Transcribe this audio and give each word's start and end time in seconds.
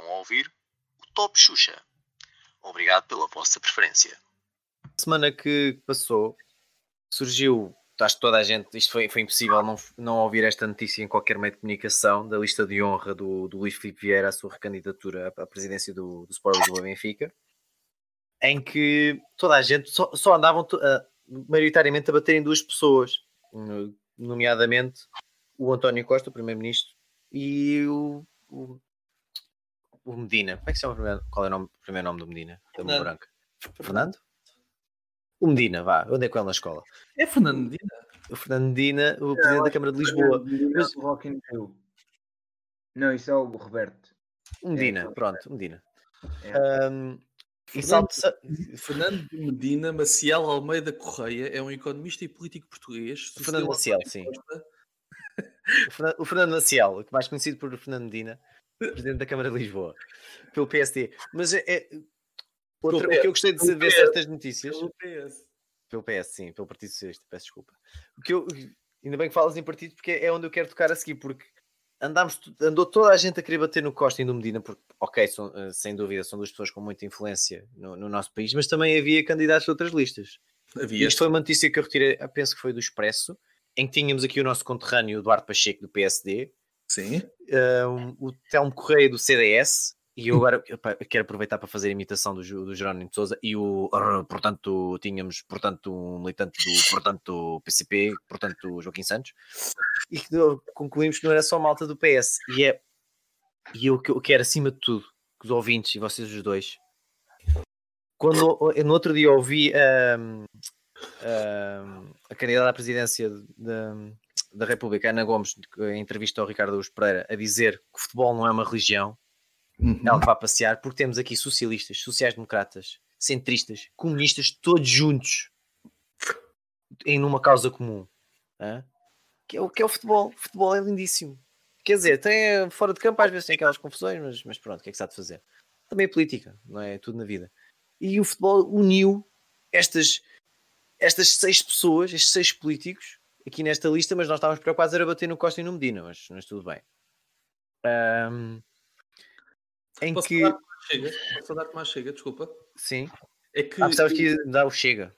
Estão 0.00 0.14
a 0.14 0.18
ouvir 0.18 0.50
o 0.98 1.12
Top 1.12 1.38
Xuxa. 1.38 1.78
Obrigado 2.62 3.06
pela 3.06 3.26
vossa 3.28 3.60
preferência. 3.60 4.16
semana 4.96 5.30
que 5.30 5.78
passou, 5.86 6.36
surgiu, 7.12 7.74
acho 8.00 8.14
que 8.14 8.20
toda 8.20 8.38
a 8.38 8.42
gente, 8.42 8.76
isto 8.78 8.92
foi, 8.92 9.10
foi 9.10 9.20
impossível 9.20 9.62
não, 9.62 9.76
não 9.98 10.16
ouvir 10.18 10.42
esta 10.44 10.66
notícia 10.66 11.02
em 11.02 11.08
qualquer 11.08 11.38
meio 11.38 11.52
de 11.52 11.60
comunicação, 11.60 12.26
da 12.26 12.38
lista 12.38 12.66
de 12.66 12.82
honra 12.82 13.14
do, 13.14 13.46
do 13.46 13.58
Luís 13.58 13.74
Filipe 13.74 14.00
Vieira 14.00 14.28
à 14.28 14.32
sua 14.32 14.50
recandidatura 14.50 15.34
à, 15.36 15.46
presidência 15.46 15.92
do, 15.92 16.24
do 16.24 16.32
Sport 16.32 16.56
Lisboa 16.56 16.82
Benfica, 16.82 17.32
em 18.42 18.58
que 18.58 19.20
toda 19.36 19.56
a 19.56 19.62
gente 19.62 19.90
só, 19.90 20.10
só 20.14 20.34
andavam 20.34 20.62
uh, 20.62 21.46
maioritariamente 21.46 22.08
a 22.08 22.14
bater 22.14 22.36
em 22.36 22.42
duas 22.42 22.62
pessoas, 22.62 23.18
nomeadamente 24.16 25.02
o 25.58 25.70
António 25.74 26.06
Costa, 26.06 26.30
o 26.30 26.32
primeiro-ministro, 26.32 26.90
e 27.30 27.84
o, 27.86 28.24
o, 30.04 30.16
Medina. 30.16 30.56
Como 30.56 30.68
é 30.68 30.72
que 30.72 30.78
se 30.78 30.80
chama 30.82 30.92
o 30.92 30.96
primeiro, 30.96 31.22
qual 31.30 31.44
é 31.44 31.48
o, 31.48 31.50
nome, 31.50 31.64
o 31.66 31.82
primeiro 31.82 32.04
nome 32.06 32.20
do 32.20 32.26
Medina? 32.26 32.60
Da 32.76 32.84
branca. 32.84 33.28
Fernando? 33.82 34.18
O 35.40 35.46
Medina, 35.46 35.82
vá, 35.82 36.04
eu 36.06 36.14
andei 36.14 36.28
com 36.28 36.38
ele 36.38 36.46
na 36.46 36.50
escola. 36.52 36.82
É 37.18 37.26
Fernando 37.26 37.58
Medina? 37.58 37.90
O 38.28 38.36
Fernando 38.36 38.68
Medina, 38.68 39.18
o 39.20 39.32
é, 39.32 39.34
presidente 39.36 39.64
da 39.64 39.70
Câmara 39.70 39.92
de 39.92 39.98
Lisboa. 39.98 40.44
Mas... 40.74 40.92
Não, 42.94 43.14
isso 43.14 43.30
é 43.30 43.34
o 43.34 43.44
Roberto. 43.44 44.14
Medina, 44.62 45.00
é, 45.00 45.10
pronto, 45.10 45.50
Medina. 45.50 45.82
É. 46.44 46.88
Um, 46.88 47.18
Fernando, 47.66 48.08
Fernando 48.76 49.28
Medina 49.32 49.92
Maciel 49.92 50.44
Almeida 50.44 50.92
Correia 50.92 51.46
é 51.48 51.62
um 51.62 51.70
economista 51.70 52.24
e 52.24 52.28
político 52.28 52.68
português. 52.68 53.32
O 53.38 53.44
Fernando 53.44 53.68
Maciel, 53.68 54.00
sim. 54.06 54.26
O 55.86 55.90
Fernando, 55.90 56.16
o 56.18 56.24
Fernando 56.24 56.50
Maciel, 56.50 57.04
mais 57.12 57.28
conhecido 57.28 57.58
por 57.58 57.74
Fernando 57.78 58.04
Medina, 58.04 58.40
presidente 58.88 59.18
da 59.18 59.26
Câmara 59.26 59.50
de 59.50 59.58
Lisboa, 59.58 59.94
pelo 60.52 60.66
PSD. 60.66 61.12
Mas 61.32 61.52
é, 61.52 61.64
é 61.66 61.88
outra, 62.82 63.06
o 63.06 63.10
que 63.10 63.26
eu 63.26 63.30
gostei 63.30 63.52
de 63.52 63.64
saber 63.64 63.90
certas 63.90 64.26
notícias. 64.26 64.76
Pelo 64.76 64.90
PS. 64.98 65.46
Pelo 65.88 66.02
PS, 66.02 66.26
sim, 66.28 66.52
pelo 66.52 66.66
Partido 66.66 66.90
Socialista, 66.90 67.24
peço 67.28 67.46
desculpa. 67.46 67.72
O 68.16 68.22
que 68.22 68.32
eu, 68.32 68.46
ainda 69.04 69.16
bem 69.16 69.28
que 69.28 69.34
falas 69.34 69.56
em 69.56 69.62
partido, 69.62 69.94
porque 69.94 70.12
é 70.12 70.32
onde 70.32 70.46
eu 70.46 70.50
quero 70.50 70.68
tocar 70.68 70.90
a 70.90 70.96
seguir, 70.96 71.16
porque 71.16 71.44
andámos, 72.00 72.40
andou 72.60 72.86
toda 72.86 73.12
a 73.12 73.16
gente 73.16 73.38
a 73.38 73.42
querer 73.42 73.58
bater 73.58 73.82
no 73.82 73.92
Costa 73.92 74.22
e 74.22 74.24
no 74.24 74.34
Medina, 74.34 74.60
porque, 74.60 74.80
ok, 74.98 75.26
são, 75.26 75.52
eh, 75.54 75.72
sem 75.72 75.94
dúvida, 75.94 76.24
são 76.24 76.38
duas 76.38 76.50
pessoas 76.50 76.70
com 76.70 76.80
muita 76.80 77.04
influência 77.04 77.68
no, 77.76 77.96
no 77.96 78.08
nosso 78.08 78.32
país, 78.32 78.54
mas 78.54 78.66
também 78.66 78.98
havia 78.98 79.24
candidatos 79.24 79.64
de 79.64 79.70
outras 79.70 79.92
listas. 79.92 80.38
Havia. 80.76 81.08
Isto 81.08 81.18
foi 81.18 81.28
uma 81.28 81.40
notícia 81.40 81.70
que 81.70 81.78
eu 81.78 81.82
retirei, 81.82 82.16
penso 82.28 82.54
que 82.54 82.60
foi 82.60 82.72
do 82.72 82.78
Expresso, 82.78 83.36
em 83.76 83.86
que 83.86 83.92
tínhamos 83.92 84.24
aqui 84.24 84.40
o 84.40 84.44
nosso 84.44 84.64
conterrâneo 84.64 85.18
Eduardo 85.18 85.44
Pacheco 85.44 85.82
do 85.82 85.88
PSD, 85.88 86.52
Sim. 86.90 87.22
Um, 87.88 88.16
o 88.18 88.32
Telmo 88.50 88.74
Correia 88.74 89.08
do 89.08 89.16
CDS, 89.16 89.94
e 90.16 90.26
eu 90.26 90.36
agora 90.38 90.60
quero 91.08 91.22
aproveitar 91.22 91.56
para 91.56 91.68
fazer 91.68 91.88
a 91.88 91.92
imitação 91.92 92.34
do, 92.34 92.42
do 92.42 92.74
Jerónimo 92.74 93.08
de 93.08 93.14
Souza 93.14 93.38
e 93.40 93.54
o, 93.54 93.88
portanto, 94.28 94.98
tínhamos, 95.00 95.40
portanto, 95.42 95.94
um 95.94 96.18
militante 96.18 96.58
do, 96.58 96.90
portanto, 96.90 97.62
PCP, 97.64 98.12
portanto, 98.28 98.82
Joaquim 98.82 99.04
Santos, 99.04 99.32
e 100.10 100.20
concluímos 100.74 101.20
que 101.20 101.24
não 101.24 101.30
era 101.30 101.44
só 101.44 101.60
malta 101.60 101.86
do 101.86 101.96
PS, 101.96 102.38
e 102.56 102.64
é, 102.64 102.80
e 103.72 103.86
eu, 103.86 104.02
eu 104.08 104.20
quero 104.20 104.42
acima 104.42 104.72
de 104.72 104.78
tudo, 104.80 105.04
que 105.40 105.46
os 105.46 105.52
ouvintes 105.52 105.94
e 105.94 106.00
vocês 106.00 106.28
os 106.28 106.42
dois, 106.42 106.76
quando 108.18 108.58
no 108.84 108.92
outro 108.92 109.14
dia 109.14 109.30
ouvi 109.30 109.72
um, 110.18 110.44
um, 111.22 112.12
a 112.28 112.34
candidata 112.34 112.68
à 112.68 112.72
presidência 112.72 113.30
da 114.52 114.66
República, 114.66 115.10
Ana 115.10 115.24
Gomes, 115.24 115.56
em 115.78 116.00
entrevista 116.00 116.40
ao 116.40 116.46
Ricardo 116.46 116.74
Luz 116.74 116.88
Pereira, 116.88 117.26
a 117.28 117.34
dizer 117.34 117.78
que 117.78 117.98
o 117.98 118.00
futebol 118.00 118.34
não 118.34 118.46
é 118.46 118.50
uma 118.50 118.64
religião, 118.64 119.16
uhum. 119.78 120.02
ela 120.04 120.18
vai 120.18 120.36
passear, 120.36 120.80
porque 120.80 120.96
temos 120.96 121.18
aqui 121.18 121.36
socialistas, 121.36 121.98
sociais-democratas, 122.00 123.00
centristas, 123.18 123.88
comunistas, 123.96 124.50
todos 124.50 124.88
juntos 124.88 125.50
em 127.06 127.18
numa 127.18 127.40
causa 127.40 127.70
comum. 127.70 128.06
Que, 129.46 129.56
é 129.56 129.60
o, 129.60 129.68
que 129.68 129.82
é 129.82 129.84
o 129.84 129.88
futebol. 129.88 130.28
O 130.28 130.36
futebol 130.36 130.74
é 130.74 130.80
lindíssimo. 130.80 131.38
Quer 131.84 131.96
dizer, 131.96 132.18
tem 132.18 132.68
fora 132.70 132.92
de 132.92 133.00
campo 133.00 133.20
às 133.22 133.30
vezes 133.30 133.46
tem 133.46 133.54
aquelas 133.54 133.78
confusões, 133.78 134.20
mas, 134.20 134.44
mas 134.44 134.58
pronto, 134.58 134.80
o 134.80 134.82
que 134.82 134.90
é 134.90 134.92
que 134.92 134.96
se 134.96 135.02
há 135.02 135.06
de 135.06 135.14
fazer? 135.14 135.42
Também 135.88 136.04
é 136.04 136.08
política, 136.08 136.58
não 136.64 136.80
é? 136.80 136.94
é 136.94 136.98
tudo 136.98 137.18
na 137.18 137.24
vida. 137.24 137.50
E 138.00 138.20
o 138.20 138.24
futebol 138.24 138.68
uniu 138.70 139.26
estas, 139.72 140.22
estas 140.98 141.30
seis 141.30 141.62
pessoas, 141.62 142.12
estes 142.12 142.30
seis 142.30 142.52
políticos, 142.52 143.19
aqui 143.46 143.62
nesta 143.62 143.88
lista, 143.88 144.14
mas 144.14 144.28
nós 144.28 144.38
estávamos 144.38 144.60
preocupados 144.60 144.94
a 144.94 145.06
bater 145.06 145.28
no 145.28 145.36
Costa 145.36 145.60
e 145.60 145.64
no 145.64 145.72
Medina, 145.72 146.02
mas, 146.02 146.26
mas 146.30 146.44
tudo 146.44 146.64
bem. 146.64 146.80
Um, 148.30 148.60
em 150.02 150.14
Posso 150.14 150.28
que. 150.28 150.42
Chega? 150.90 151.10
Posso 151.38 151.54
dar-te 151.54 151.74
mais 151.74 151.88
chega, 151.88 152.12
desculpa. 152.12 152.50
Sim. 152.76 153.08
É 153.54 153.62
que. 153.62 153.82
Ah, 153.82 153.88
pensavas 153.88 154.12
que 154.12 154.36
dar 154.46 154.66
o 154.66 154.70
chega. 154.70 155.14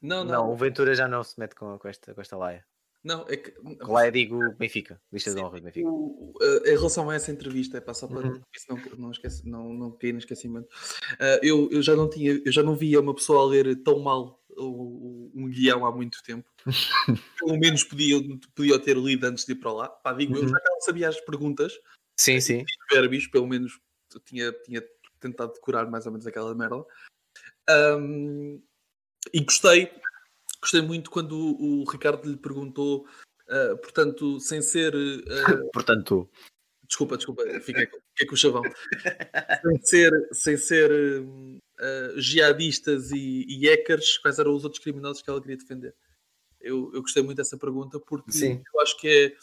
Não, 0.00 0.24
não. 0.24 0.32
Não, 0.32 0.52
o 0.52 0.56
Ventura 0.56 0.94
já 0.94 1.08
não 1.08 1.22
se 1.24 1.38
mete 1.38 1.54
com, 1.54 1.78
com, 1.78 1.88
esta, 1.88 2.14
com 2.14 2.20
esta 2.20 2.36
laia. 2.36 2.64
Não, 3.02 3.24
é 3.28 3.36
que. 3.36 3.52
Com 3.52 3.92
laia 3.92 4.12
digo 4.12 4.38
Benfica, 4.54 5.00
lista 5.12 5.34
de 5.34 5.40
honra 5.40 5.58
de 5.58 5.64
Benfica. 5.64 5.88
O, 5.88 6.34
uh, 6.40 6.66
em 6.66 6.76
relação 6.76 7.08
a 7.08 7.14
essa 7.14 7.30
entrevista, 7.30 7.78
é 7.78 7.80
para 7.80 7.94
só 7.94 8.06
para 8.06 8.18
uhum. 8.18 8.40
não, 8.68 8.78
não, 8.98 9.10
esquece, 9.10 9.48
não, 9.48 9.72
não 9.72 9.90
cair 9.92 10.12
no 10.12 10.18
esquecimento. 10.18 10.68
Uh, 11.14 11.40
eu, 11.42 11.68
eu 11.70 11.82
já 11.82 11.94
não 11.96 12.08
tinha, 12.08 12.40
eu 12.44 12.52
já 12.52 12.62
não 12.62 12.74
via 12.74 13.00
uma 13.00 13.14
pessoa 13.14 13.42
a 13.42 13.46
ler 13.46 13.76
tão 13.82 13.98
mal 13.98 14.42
um 14.58 15.48
guião 15.48 15.86
há 15.86 15.92
muito 15.92 16.22
tempo. 16.22 16.48
Pelo 17.38 17.58
menos 17.58 17.84
podia, 17.84 18.16
podia 18.54 18.78
ter 18.78 18.96
lido 18.96 19.24
antes 19.24 19.44
de 19.44 19.52
ir 19.52 19.56
para 19.56 19.72
lá. 19.72 19.88
Pá, 19.88 20.12
digo, 20.12 20.34
uhum. 20.34 20.42
eu 20.42 20.48
já 20.48 20.58
sabia 20.80 21.08
as 21.08 21.20
perguntas. 21.20 21.72
Sim, 22.18 22.40
sim. 22.40 22.64
Verbis, 22.90 23.28
pelo 23.28 23.46
menos 23.46 23.78
tinha, 24.24 24.52
tinha 24.64 24.82
tentado 25.20 25.52
decorar 25.52 25.88
mais 25.88 26.04
ou 26.06 26.12
menos 26.12 26.26
aquela 26.26 26.54
merda. 26.54 26.84
Um, 27.70 28.60
e 29.32 29.40
gostei, 29.40 29.92
gostei 30.60 30.80
muito 30.80 31.10
quando 31.10 31.32
o, 31.32 31.82
o 31.82 31.90
Ricardo 31.90 32.28
lhe 32.28 32.36
perguntou, 32.36 33.06
uh, 33.48 33.76
portanto, 33.78 34.40
sem 34.40 34.60
ser. 34.60 34.94
Uh, 34.94 35.70
portanto. 35.72 36.28
Desculpa, 36.88 37.18
desculpa, 37.18 37.42
fiquei, 37.60 37.86
fiquei 37.86 38.26
com 38.26 38.34
o 38.34 38.36
chavão. 38.36 38.62
sem 39.62 39.82
ser, 39.82 40.28
sem 40.32 40.56
ser 40.56 40.90
uh, 41.78 42.20
jihadistas 42.20 43.10
e, 43.10 43.44
e 43.48 43.68
hackers, 43.68 44.18
quais 44.18 44.38
eram 44.38 44.54
os 44.54 44.64
outros 44.64 44.82
criminosos 44.82 45.22
que 45.22 45.30
ela 45.30 45.40
queria 45.40 45.56
defender? 45.56 45.94
Eu, 46.60 46.90
eu 46.92 47.02
gostei 47.02 47.22
muito 47.22 47.36
dessa 47.36 47.56
pergunta 47.56 48.00
porque 48.00 48.32
Sim. 48.32 48.62
eu 48.74 48.80
acho 48.80 48.98
que 48.98 49.36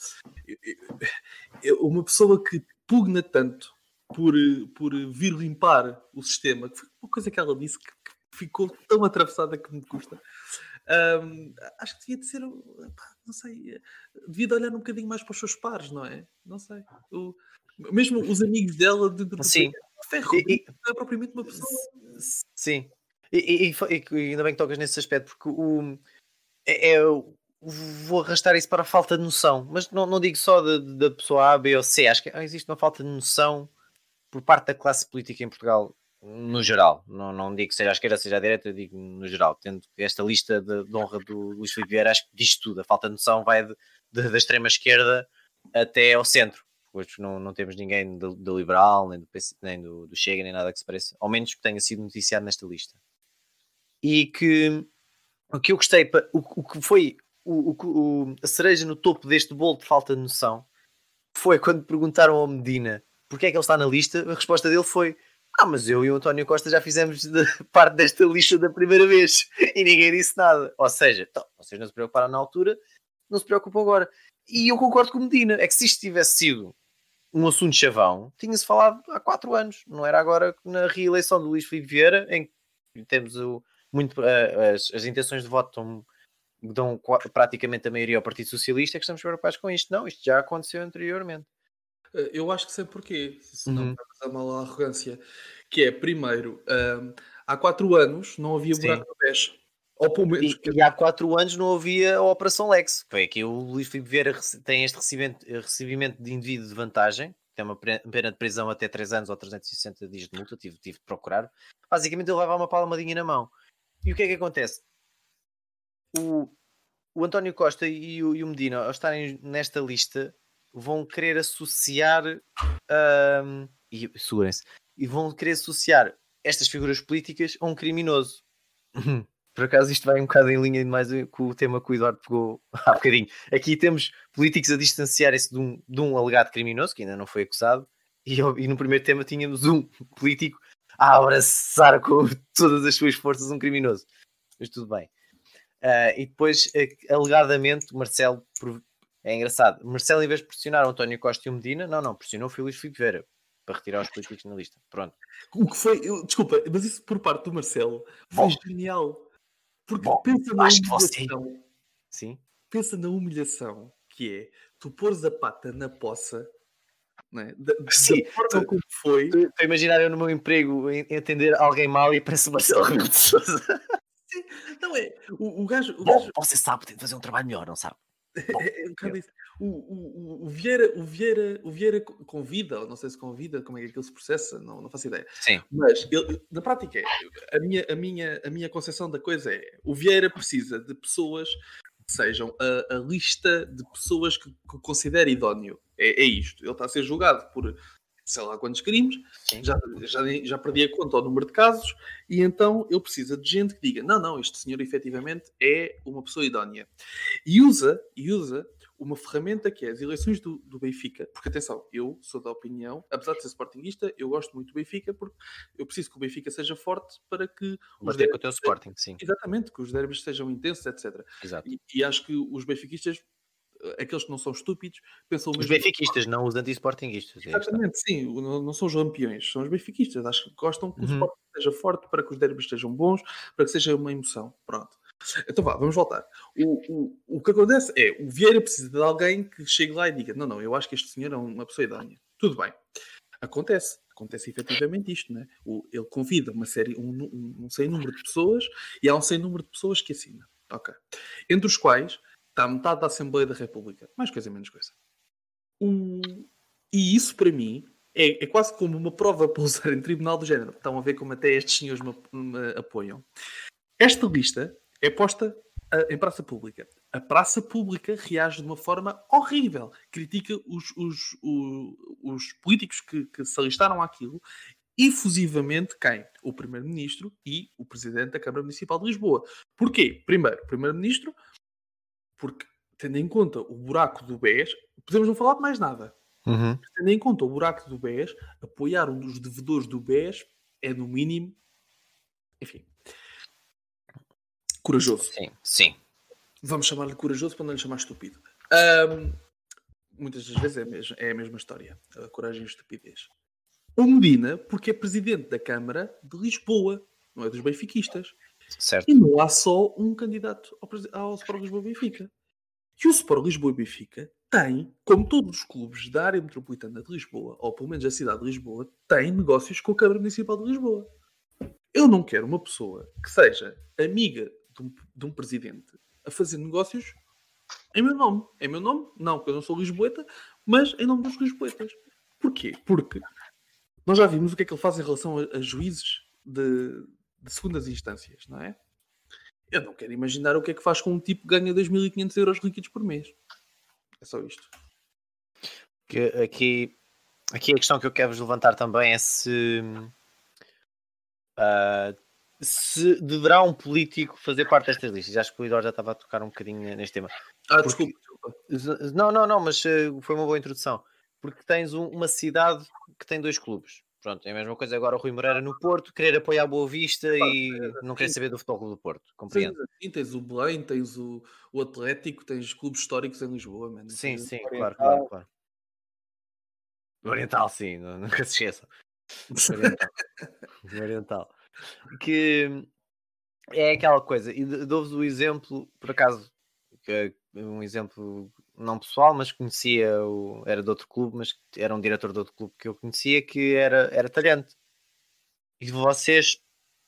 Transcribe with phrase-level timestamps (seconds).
[1.64, 3.74] é uma pessoa que pugna tanto
[4.14, 4.34] por,
[4.76, 8.70] por vir limpar o sistema, que foi uma coisa que ela disse que, que ficou
[8.88, 10.22] tão atravessada que me custa.
[10.88, 13.82] Um, acho que devia de ser, não sei,
[14.28, 16.28] devia de olhar um bocadinho mais para os seus pares, não é?
[16.46, 16.84] Não sei.
[17.12, 17.34] O,
[17.92, 19.72] mesmo os amigos dela dentro do Sim.
[20.10, 21.70] Ferro, e, não é propriamente uma pessoa.
[22.56, 22.90] Sim.
[23.32, 25.98] E, e, e, ainda bem que tocas nesse aspecto, porque o,
[26.66, 27.00] é, é,
[27.62, 31.54] vou arrastar isso para a falta de noção, mas não, não digo só da pessoa
[31.54, 33.70] A, B ou C, acho que existe uma falta de noção
[34.30, 37.94] por parte da classe política em Portugal no geral, não, não digo que seja à
[37.94, 41.72] esquerda, seja à direita, digo no geral, tendo esta lista de, de honra do Luís
[41.72, 43.76] Filipe Vieira, acho que diz tudo, a falta de noção vai de,
[44.12, 45.28] de, da extrema esquerda
[45.74, 46.65] até ao centro,
[47.00, 50.54] hoje não, não temos ninguém do, liberal, nem, do, PC, nem do, do, Chega, nem
[50.54, 52.96] nada que se pareça, ao menos que tenha sido noticiado nesta lista.
[54.02, 54.86] E que
[55.52, 59.54] o que eu gostei, o, o que foi o, o, a cereja no topo deste
[59.54, 60.66] bolo de falta de noção
[61.38, 64.84] foi quando perguntaram ao Medina porque é que ele está na lista, a resposta dele
[64.84, 65.18] foi:
[65.60, 67.22] Ah, mas eu e o António Costa já fizemos
[67.72, 70.74] parte desta lista da primeira vez e ninguém disse nada.
[70.78, 72.78] Ou seja, então, vocês não se preocuparam na altura,
[73.30, 74.10] não se preocupam agora.
[74.48, 76.76] E eu concordo com o Medina: é que se isto tivesse sido
[77.36, 81.66] um assunto chavão, tinha-se falado há quatro anos, não era agora na reeleição do Luís
[81.66, 83.62] Filipe Vieira, em que temos o,
[83.94, 86.06] muito, as, as intenções de voto dão,
[86.64, 87.02] dão
[87.34, 89.92] praticamente a maioria ao Partido Socialista, que estamos preocupados com isto.
[89.92, 91.46] Não, isto já aconteceu anteriormente.
[92.16, 93.96] Eh, Eu acho que sei porquê, se não Uhum.
[93.96, 95.20] passar mal a arrogância.
[95.70, 97.14] Que é, primeiro, ahm,
[97.48, 98.82] há quatro anos não havia Sim.
[98.84, 99.54] buraco no pés.
[99.98, 100.54] Ou pelo menos.
[100.54, 103.06] E, e há quatro anos não havia a Operação Lex.
[103.10, 107.64] Foi aqui o Luís Filipe Vieira tem este recebimento, recebimento de indivíduo de vantagem, tem
[107.64, 111.06] uma pena de prisão até 3 anos ou 360 dias de multa, tive, tive de
[111.06, 111.50] procurar.
[111.90, 113.50] Basicamente ele vai levar uma palmadinha na mão.
[114.04, 114.82] E o que é que acontece?
[116.18, 116.50] O,
[117.14, 120.36] o António Costa e o, e o Medina, ao estarem nesta lista,
[120.74, 122.24] vão querer associar
[122.90, 124.64] ahm, e segurem-se,
[124.98, 126.14] e vão querer associar
[126.44, 128.44] estas figuras políticas a um criminoso.
[129.56, 132.20] Por acaso isto vai um bocado em linha mais com o tema que o Eduardo
[132.20, 133.28] pegou há bocadinho.
[133.52, 137.44] Aqui temos políticos a distanciarem-se de um, de um alegado criminoso, que ainda não foi
[137.44, 137.88] acusado,
[138.26, 139.82] e, e no primeiro tema tínhamos um
[140.18, 140.60] político
[140.98, 144.06] a abraçar com todas as suas forças um criminoso.
[144.60, 145.10] Mas tudo bem.
[145.82, 146.72] Ah, e depois,
[147.10, 148.46] alegadamente, Marcelo,
[149.24, 152.48] é engraçado, Marcelo em vez de pressionar António Costa e o Medina, não, não, pressionou
[152.48, 153.26] o Filipe Vera
[153.66, 154.78] para retirar os políticos na lista.
[154.90, 155.16] Pronto.
[155.56, 156.00] O que foi.
[156.04, 159.25] eu- desculpa, mas isso por parte do Marcelo foi genial.
[159.86, 161.64] Porque Bom, pensa na que você- humilhação.
[162.10, 162.40] Sim.
[162.70, 164.50] Pensa na humilhação que é
[164.80, 166.48] tu pôres a pata na poça.
[167.32, 167.54] Né?
[167.58, 169.26] Da, da Sim, forma tu- como foi.
[169.26, 172.84] Estou a imaginar eu no meu emprego em em atender alguém mal e parece Marcelo
[172.84, 173.62] Rebelo de Sousa.
[174.82, 175.14] Não é?
[175.40, 175.94] O, o gajo.
[176.00, 177.96] O Bom, gajo você sabe, tem de fazer um trabalho melhor, não sabe?
[178.52, 179.30] Bom, é, um bocado isso.
[179.60, 183.62] O, o, o, Vieira, o, Vieira, o Vieira co- convida, ou não sei se convida,
[183.62, 185.26] como é que aquilo se processa, não, não faço ideia.
[185.40, 185.62] Sim.
[185.72, 187.02] Mas ele- na prática,
[187.54, 191.48] a minha, a, minha, a minha concepção da coisa é: o Vieira precisa de pessoas
[192.08, 195.80] que sejam a, a lista de pessoas que, que considera idóneo.
[195.98, 196.64] É, é isto.
[196.64, 197.76] Ele está a ser julgado por
[198.26, 199.16] sei lá quantos crimes,
[199.48, 199.64] Sim.
[199.64, 201.94] já, já, já perdi a conta ao número de casos,
[202.30, 206.24] e então ele precisa de gente que diga: não, não, este senhor efetivamente é uma
[206.24, 206.88] pessoa idónea.
[207.46, 208.68] E usa, e usa
[208.98, 213.04] uma ferramenta que é as eleições do, do Benfica, porque atenção, eu sou da opinião,
[213.12, 215.36] apesar de ser sportinguista, eu gosto muito do Benfica porque
[215.78, 218.94] eu preciso que o Benfica seja forte para que os Bater com o teu Sporting,
[218.96, 219.18] sim.
[219.22, 221.26] exatamente, que os derbys sejam intensos, etc.
[221.44, 221.70] Exato.
[221.70, 223.22] E, e acho que os benfiquistas,
[224.00, 225.00] aqueles que não são estúpidos,
[225.30, 227.46] pensam o Os benfiquistas, não os anti-sportinguistas.
[227.46, 227.50] é.
[227.50, 230.26] Exatamente, sim, o- não, são os lampiões, são os benfiquistas.
[230.26, 231.14] Acho que gostam que o Uhum.
[231.14, 233.22] Sporting seja forte para que os derbys estejam bons,
[233.56, 234.54] para que seja uma emoção.
[234.66, 234.98] Pronto.
[235.50, 236.26] Então vá, vamos voltar.
[236.58, 240.12] O, o, o que acontece é, o Vieira precisa de alguém que chegue lá e
[240.12, 242.20] diga, não, não, eu acho que este senhor é uma pessoa idónea.
[242.38, 242.74] Tudo bem.
[243.42, 244.00] Acontece.
[244.12, 245.46] Acontece efetivamente isto, né?
[245.66, 248.66] O, ele convida uma série, um, um, um sem número de pessoas
[249.04, 250.48] e há um sem número de pessoas que assina.
[250.72, 250.94] Ok.
[251.50, 252.20] Entre os quais
[252.56, 254.10] está metade da Assembleia da República.
[254.18, 254.92] Mais coisa, menos coisa.
[255.82, 256.22] O-
[256.94, 260.46] E isso, para mim, é, é quase como uma prova para usar em tribunal do
[260.46, 260.72] género.
[260.72, 263.24] Estão a ver como até estes senhores me, me apoiam.
[264.00, 265.54] Esta lista é posta
[265.92, 266.88] ah, em praça pública.
[267.12, 269.92] A praça pública reage de uma forma horrível.
[270.10, 274.42] Critica os, os, o- os políticos que, que se alistaram àquilo
[274.98, 276.26] efusivamente quem?
[276.42, 279.44] O Primeiro-Ministro e o Presidente da Câmara Municipal de Lisboa.
[279.76, 280.24] Porquê?
[280.26, 281.36] Primeiro, o Primeiro-Ministro,
[282.38, 282.66] porque
[282.98, 284.74] tendo em conta o buraco do BES,
[285.06, 286.16] podemos não falar de mais nada.
[286.46, 286.78] Uhum.
[286.96, 290.46] Tendo em conta o buraco do BES, apoiar um dos devedores do BES
[290.82, 291.56] é, no mínimo,
[292.62, 292.86] enfim,
[294.86, 295.32] corajoso.
[295.34, 295.96] Sim, sim.
[296.62, 298.40] Vamos chamar-lhe corajoso para não lhe chamar estúpido.
[298.72, 299.34] Ahm,
[300.18, 302.00] muitas das vezes é a, mesma, é a mesma história.
[302.18, 303.28] A coragem e a estupidez.
[303.98, 307.04] O Medina, porque é presidente da Câmara de Lisboa,
[307.36, 308.34] não é dos benfiquistas.
[308.80, 309.10] Certo.
[309.10, 310.90] E não há só um candidato ao,
[311.22, 312.30] ao Sport Lisboa Benfica.
[313.04, 317.58] E o Sport Lisboa Benfica tem, como todos os clubes da área metropolitana de Lisboa,
[317.60, 321.08] ou pelo menos da cidade de Lisboa, tem negócios com a Câmara Municipal de Lisboa.
[321.94, 326.58] Eu não quero uma pessoa que seja amiga de um, de um presidente a fazer
[326.58, 327.14] negócios
[327.96, 328.44] em meu nome.
[328.60, 329.08] Em meu nome?
[329.18, 330.26] Não, porque eu não sou lisboeta,
[330.66, 331.92] mas em nome dos lisboetas.
[332.40, 332.74] Porquê?
[332.86, 333.20] Porque
[334.06, 337.04] nós já vimos o que é que ele faz em relação a, a juízes de,
[337.46, 338.76] de segundas instâncias, não é?
[339.72, 342.38] Eu não quero imaginar o que é que faz com um tipo que ganha 2.500
[342.38, 343.28] euros líquidos por mês.
[344.22, 344.68] É só isto.
[346.08, 346.98] Que aqui,
[347.54, 349.82] aqui a questão que eu quero vos levantar também é se,
[351.58, 352.14] ah,
[352.62, 355.36] se deverá um político fazer parte destas listas.
[355.38, 357.30] Acho que o Eduardo já estava a tocar um bocadinho neste tema.
[357.70, 358.20] Ah, Porque- desculpa,
[359.14, 361.04] Não, não, não, mas eh, foi uma boa introdução.
[361.42, 362.86] Porque tens um- uma cidade
[363.20, 364.04] que tem dois clubes.
[364.26, 366.88] Pronto, é a mesma coisa agora o Rui Moreira no Porto, querer apoiar a Boa
[366.88, 367.70] Vista e
[368.02, 369.32] não querer saber do Futebol do Porto.
[369.38, 369.76] Compreendo.
[369.76, 374.10] Tens, assim, tens o Belém, tens o, o Atlético, tens clubes históricos em Lisboa, mano.
[374.10, 375.48] Sim, sim, claro, claro, claro.
[377.24, 378.90] Oriental, sim, nu- nunca se esqueçam.
[379.70, 380.10] Oriental.
[381.04, 381.56] Oriental.
[382.20, 382.84] Que
[383.74, 386.52] é aquela coisa, e dou-vos o exemplo, por acaso,
[387.04, 391.96] que é um exemplo não pessoal, mas conhecia, o, era de outro clube, mas era
[391.96, 394.76] um diretor de outro clube que eu conhecia que era, era talhante.
[395.80, 396.60] E vocês,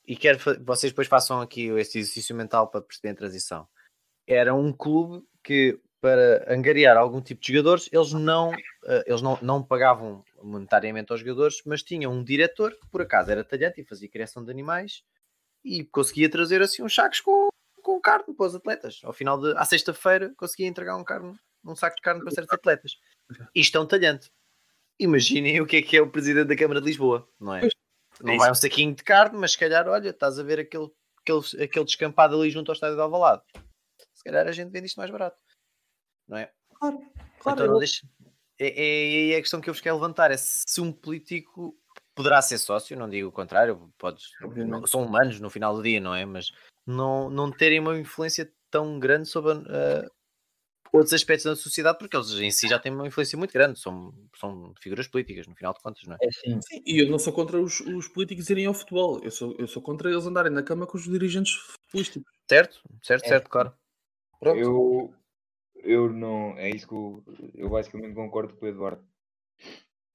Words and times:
e 0.06 0.16
quero 0.16 0.40
vocês 0.64 0.92
depois 0.92 1.08
façam 1.08 1.42
aqui 1.42 1.68
este 1.80 2.00
exercício 2.00 2.36
mental 2.36 2.68
para 2.70 2.82
perceber 2.82 3.10
a 3.10 3.16
transição. 3.16 3.68
Era 4.26 4.54
um 4.54 4.74
clube 4.74 5.26
que, 5.44 5.80
para 6.02 6.46
angariar 6.54 6.98
algum 6.98 7.22
tipo 7.22 7.42
de 7.42 7.54
jogadores, 7.54 7.90
eles 7.92 8.14
não, 8.14 8.54
eh, 8.86 9.04
eles 9.08 9.22
não, 9.22 9.40
não 9.42 9.64
pagavam 9.64 10.24
monetariamente 10.44 11.12
aos 11.12 11.22
jogadores, 11.22 11.62
mas 11.66 11.82
tinham 11.84 12.12
um 12.12 12.24
diretor 12.24 12.72
que, 12.72 12.88
por 12.90 13.02
acaso, 13.02 13.32
era 13.32 13.44
talhante 13.44 13.82
e 13.82 13.86
fazia 13.86 14.10
criação 14.10 14.44
de 14.44 14.52
animais 14.52 15.04
e 15.64 15.84
conseguia 15.86 16.30
trazer 16.30 16.62
assim 16.62 16.84
uns 16.84 16.94
sacos 16.94 17.22
com, 17.22 17.48
com 17.82 18.00
carne 18.00 18.34
para 18.34 18.46
os 18.46 18.56
atletas. 18.56 19.02
Ao 19.04 19.14
final 19.14 19.40
de, 19.40 19.52
à 19.58 19.66
sexta-feira, 19.66 20.34
conseguia 20.38 20.68
entregar 20.68 20.98
um, 20.98 21.04
carne, 21.04 21.38
um 21.72 21.76
saco 21.76 21.96
de 21.96 22.02
carne 22.02 22.22
para 22.22 22.32
certos 22.32 22.54
atletas. 22.54 22.98
Isto 23.54 23.78
é 23.78 23.82
um 23.82 23.86
talhante. 23.86 24.32
Imaginem 25.00 25.62
o 25.62 25.66
que 25.68 25.78
é 25.78 25.82
que 25.82 25.96
é 25.98 26.02
o 26.02 26.10
presidente 26.10 26.48
da 26.48 26.56
Câmara 26.56 26.80
de 26.82 26.88
Lisboa, 26.88 27.28
não 27.40 27.54
é? 27.54 27.70
Não 28.22 28.34
é 28.34 28.38
vai 28.38 28.52
um 28.52 28.56
saquinho 28.56 28.96
de 28.96 29.04
carne, 29.04 29.38
mas 29.38 29.52
se 29.52 29.58
calhar, 29.60 29.88
olha, 29.88 30.10
estás 30.10 30.40
a 30.40 30.44
ver 30.44 30.60
aquele, 30.60 30.90
aquele, 31.20 31.64
aquele 31.64 31.86
descampado 31.86 32.36
ali 32.40 32.50
junto 32.50 32.72
ao 32.72 32.74
estádio 32.74 32.96
de 32.96 33.02
Alvalade. 33.02 33.44
Se 34.16 34.24
calhar 34.24 34.48
a 34.48 34.52
gente 34.52 34.72
vende 34.72 34.88
isto 34.88 34.98
mais 34.98 35.12
barato, 35.12 35.38
não 36.28 36.38
é? 36.38 36.52
Claro, 36.74 36.98
claro. 37.40 37.58
Então 37.60 37.68
não 37.68 37.74
eu- 37.76 37.80
deixa- 37.80 38.08
É, 38.60 38.68
é, 38.70 39.30
é 39.34 39.38
a 39.38 39.42
questão 39.42 39.62
que 39.62 39.70
eu 39.70 39.74
vos 39.74 39.82
quero 39.82 39.96
levantar: 39.96 40.32
é 40.32 40.38
se 40.38 40.82
um 40.82 40.92
político 40.92 41.78
poderá 42.16 42.42
ser 42.42 42.58
sócio, 42.58 42.98
não 42.98 43.08
digo 43.08 43.30
o 43.30 43.32
contrário, 43.32 43.94
podes, 44.00 44.32
não- 44.66 44.88
são 44.88 45.04
humanos 45.04 45.40
no 45.40 45.52
final 45.52 45.76
do 45.76 45.84
dia, 45.84 46.00
não 46.02 46.16
é? 46.16 46.26
Mas 46.26 46.52
não, 46.84 47.30
não 47.30 47.52
terem 47.52 47.80
uma 47.80 48.00
influência 48.00 48.52
tão 48.72 48.98
grande 48.98 49.28
sobre 49.30 49.52
ah, 49.54 50.10
outros 50.92 51.14
aspectos 51.14 51.46
da 51.46 51.56
sociedade, 51.56 51.98
porque 51.98 52.16
eles 52.16 52.32
em 52.32 52.52
si 52.52 52.68
já 52.68 52.80
têm 52.80 52.92
uma 52.92 53.08
influência 53.08 53.38
muito 53.38 53.54
grande, 53.54 53.80
são, 53.80 54.14
são 54.36 54.74
figuras 54.80 55.08
políticas, 55.08 55.48
no 55.48 55.56
final 55.56 55.74
de 55.74 55.80
contas, 55.80 56.04
não 56.06 56.16
é? 56.16 56.18
É 56.22 56.28
assim, 56.28 56.62
Sim, 56.62 56.84
e 56.86 57.04
eu 57.04 57.10
não 57.10 57.20
sou 57.20 57.34
contra 57.34 57.60
os, 57.60 57.80
os 57.82 58.08
políticos 58.08 58.50
irem 58.50 58.66
ao 58.66 58.74
futebol. 58.74 59.20
Eu 59.24 59.32
sou, 59.32 59.56
eu 59.58 59.68
sou 59.68 59.82
contra 59.82 60.10
eles 60.10 60.26
andarem 60.26 60.52
na 60.52 60.64
cama 60.64 60.88
com 60.88 60.98
os 60.98 61.04
dirigentes 61.04 61.54
futebolísticos. 61.54 62.32
Certo? 62.50 62.82
Certo, 63.04 63.26
É. 63.26 63.28
certo, 63.28 63.50
claro. 63.50 63.74
Pronto. 64.40 64.60
eu, 64.60 65.14
eu 65.76 66.12
não. 66.12 66.58
É 66.58 66.70
isso 66.70 66.88
que 66.88 66.94
eu, 66.94 67.24
eu 67.56 67.70
basicamente 67.70 68.14
concordo 68.14 68.56
com 68.56 68.66
o 68.66 68.70
Eduardo. 68.70 69.04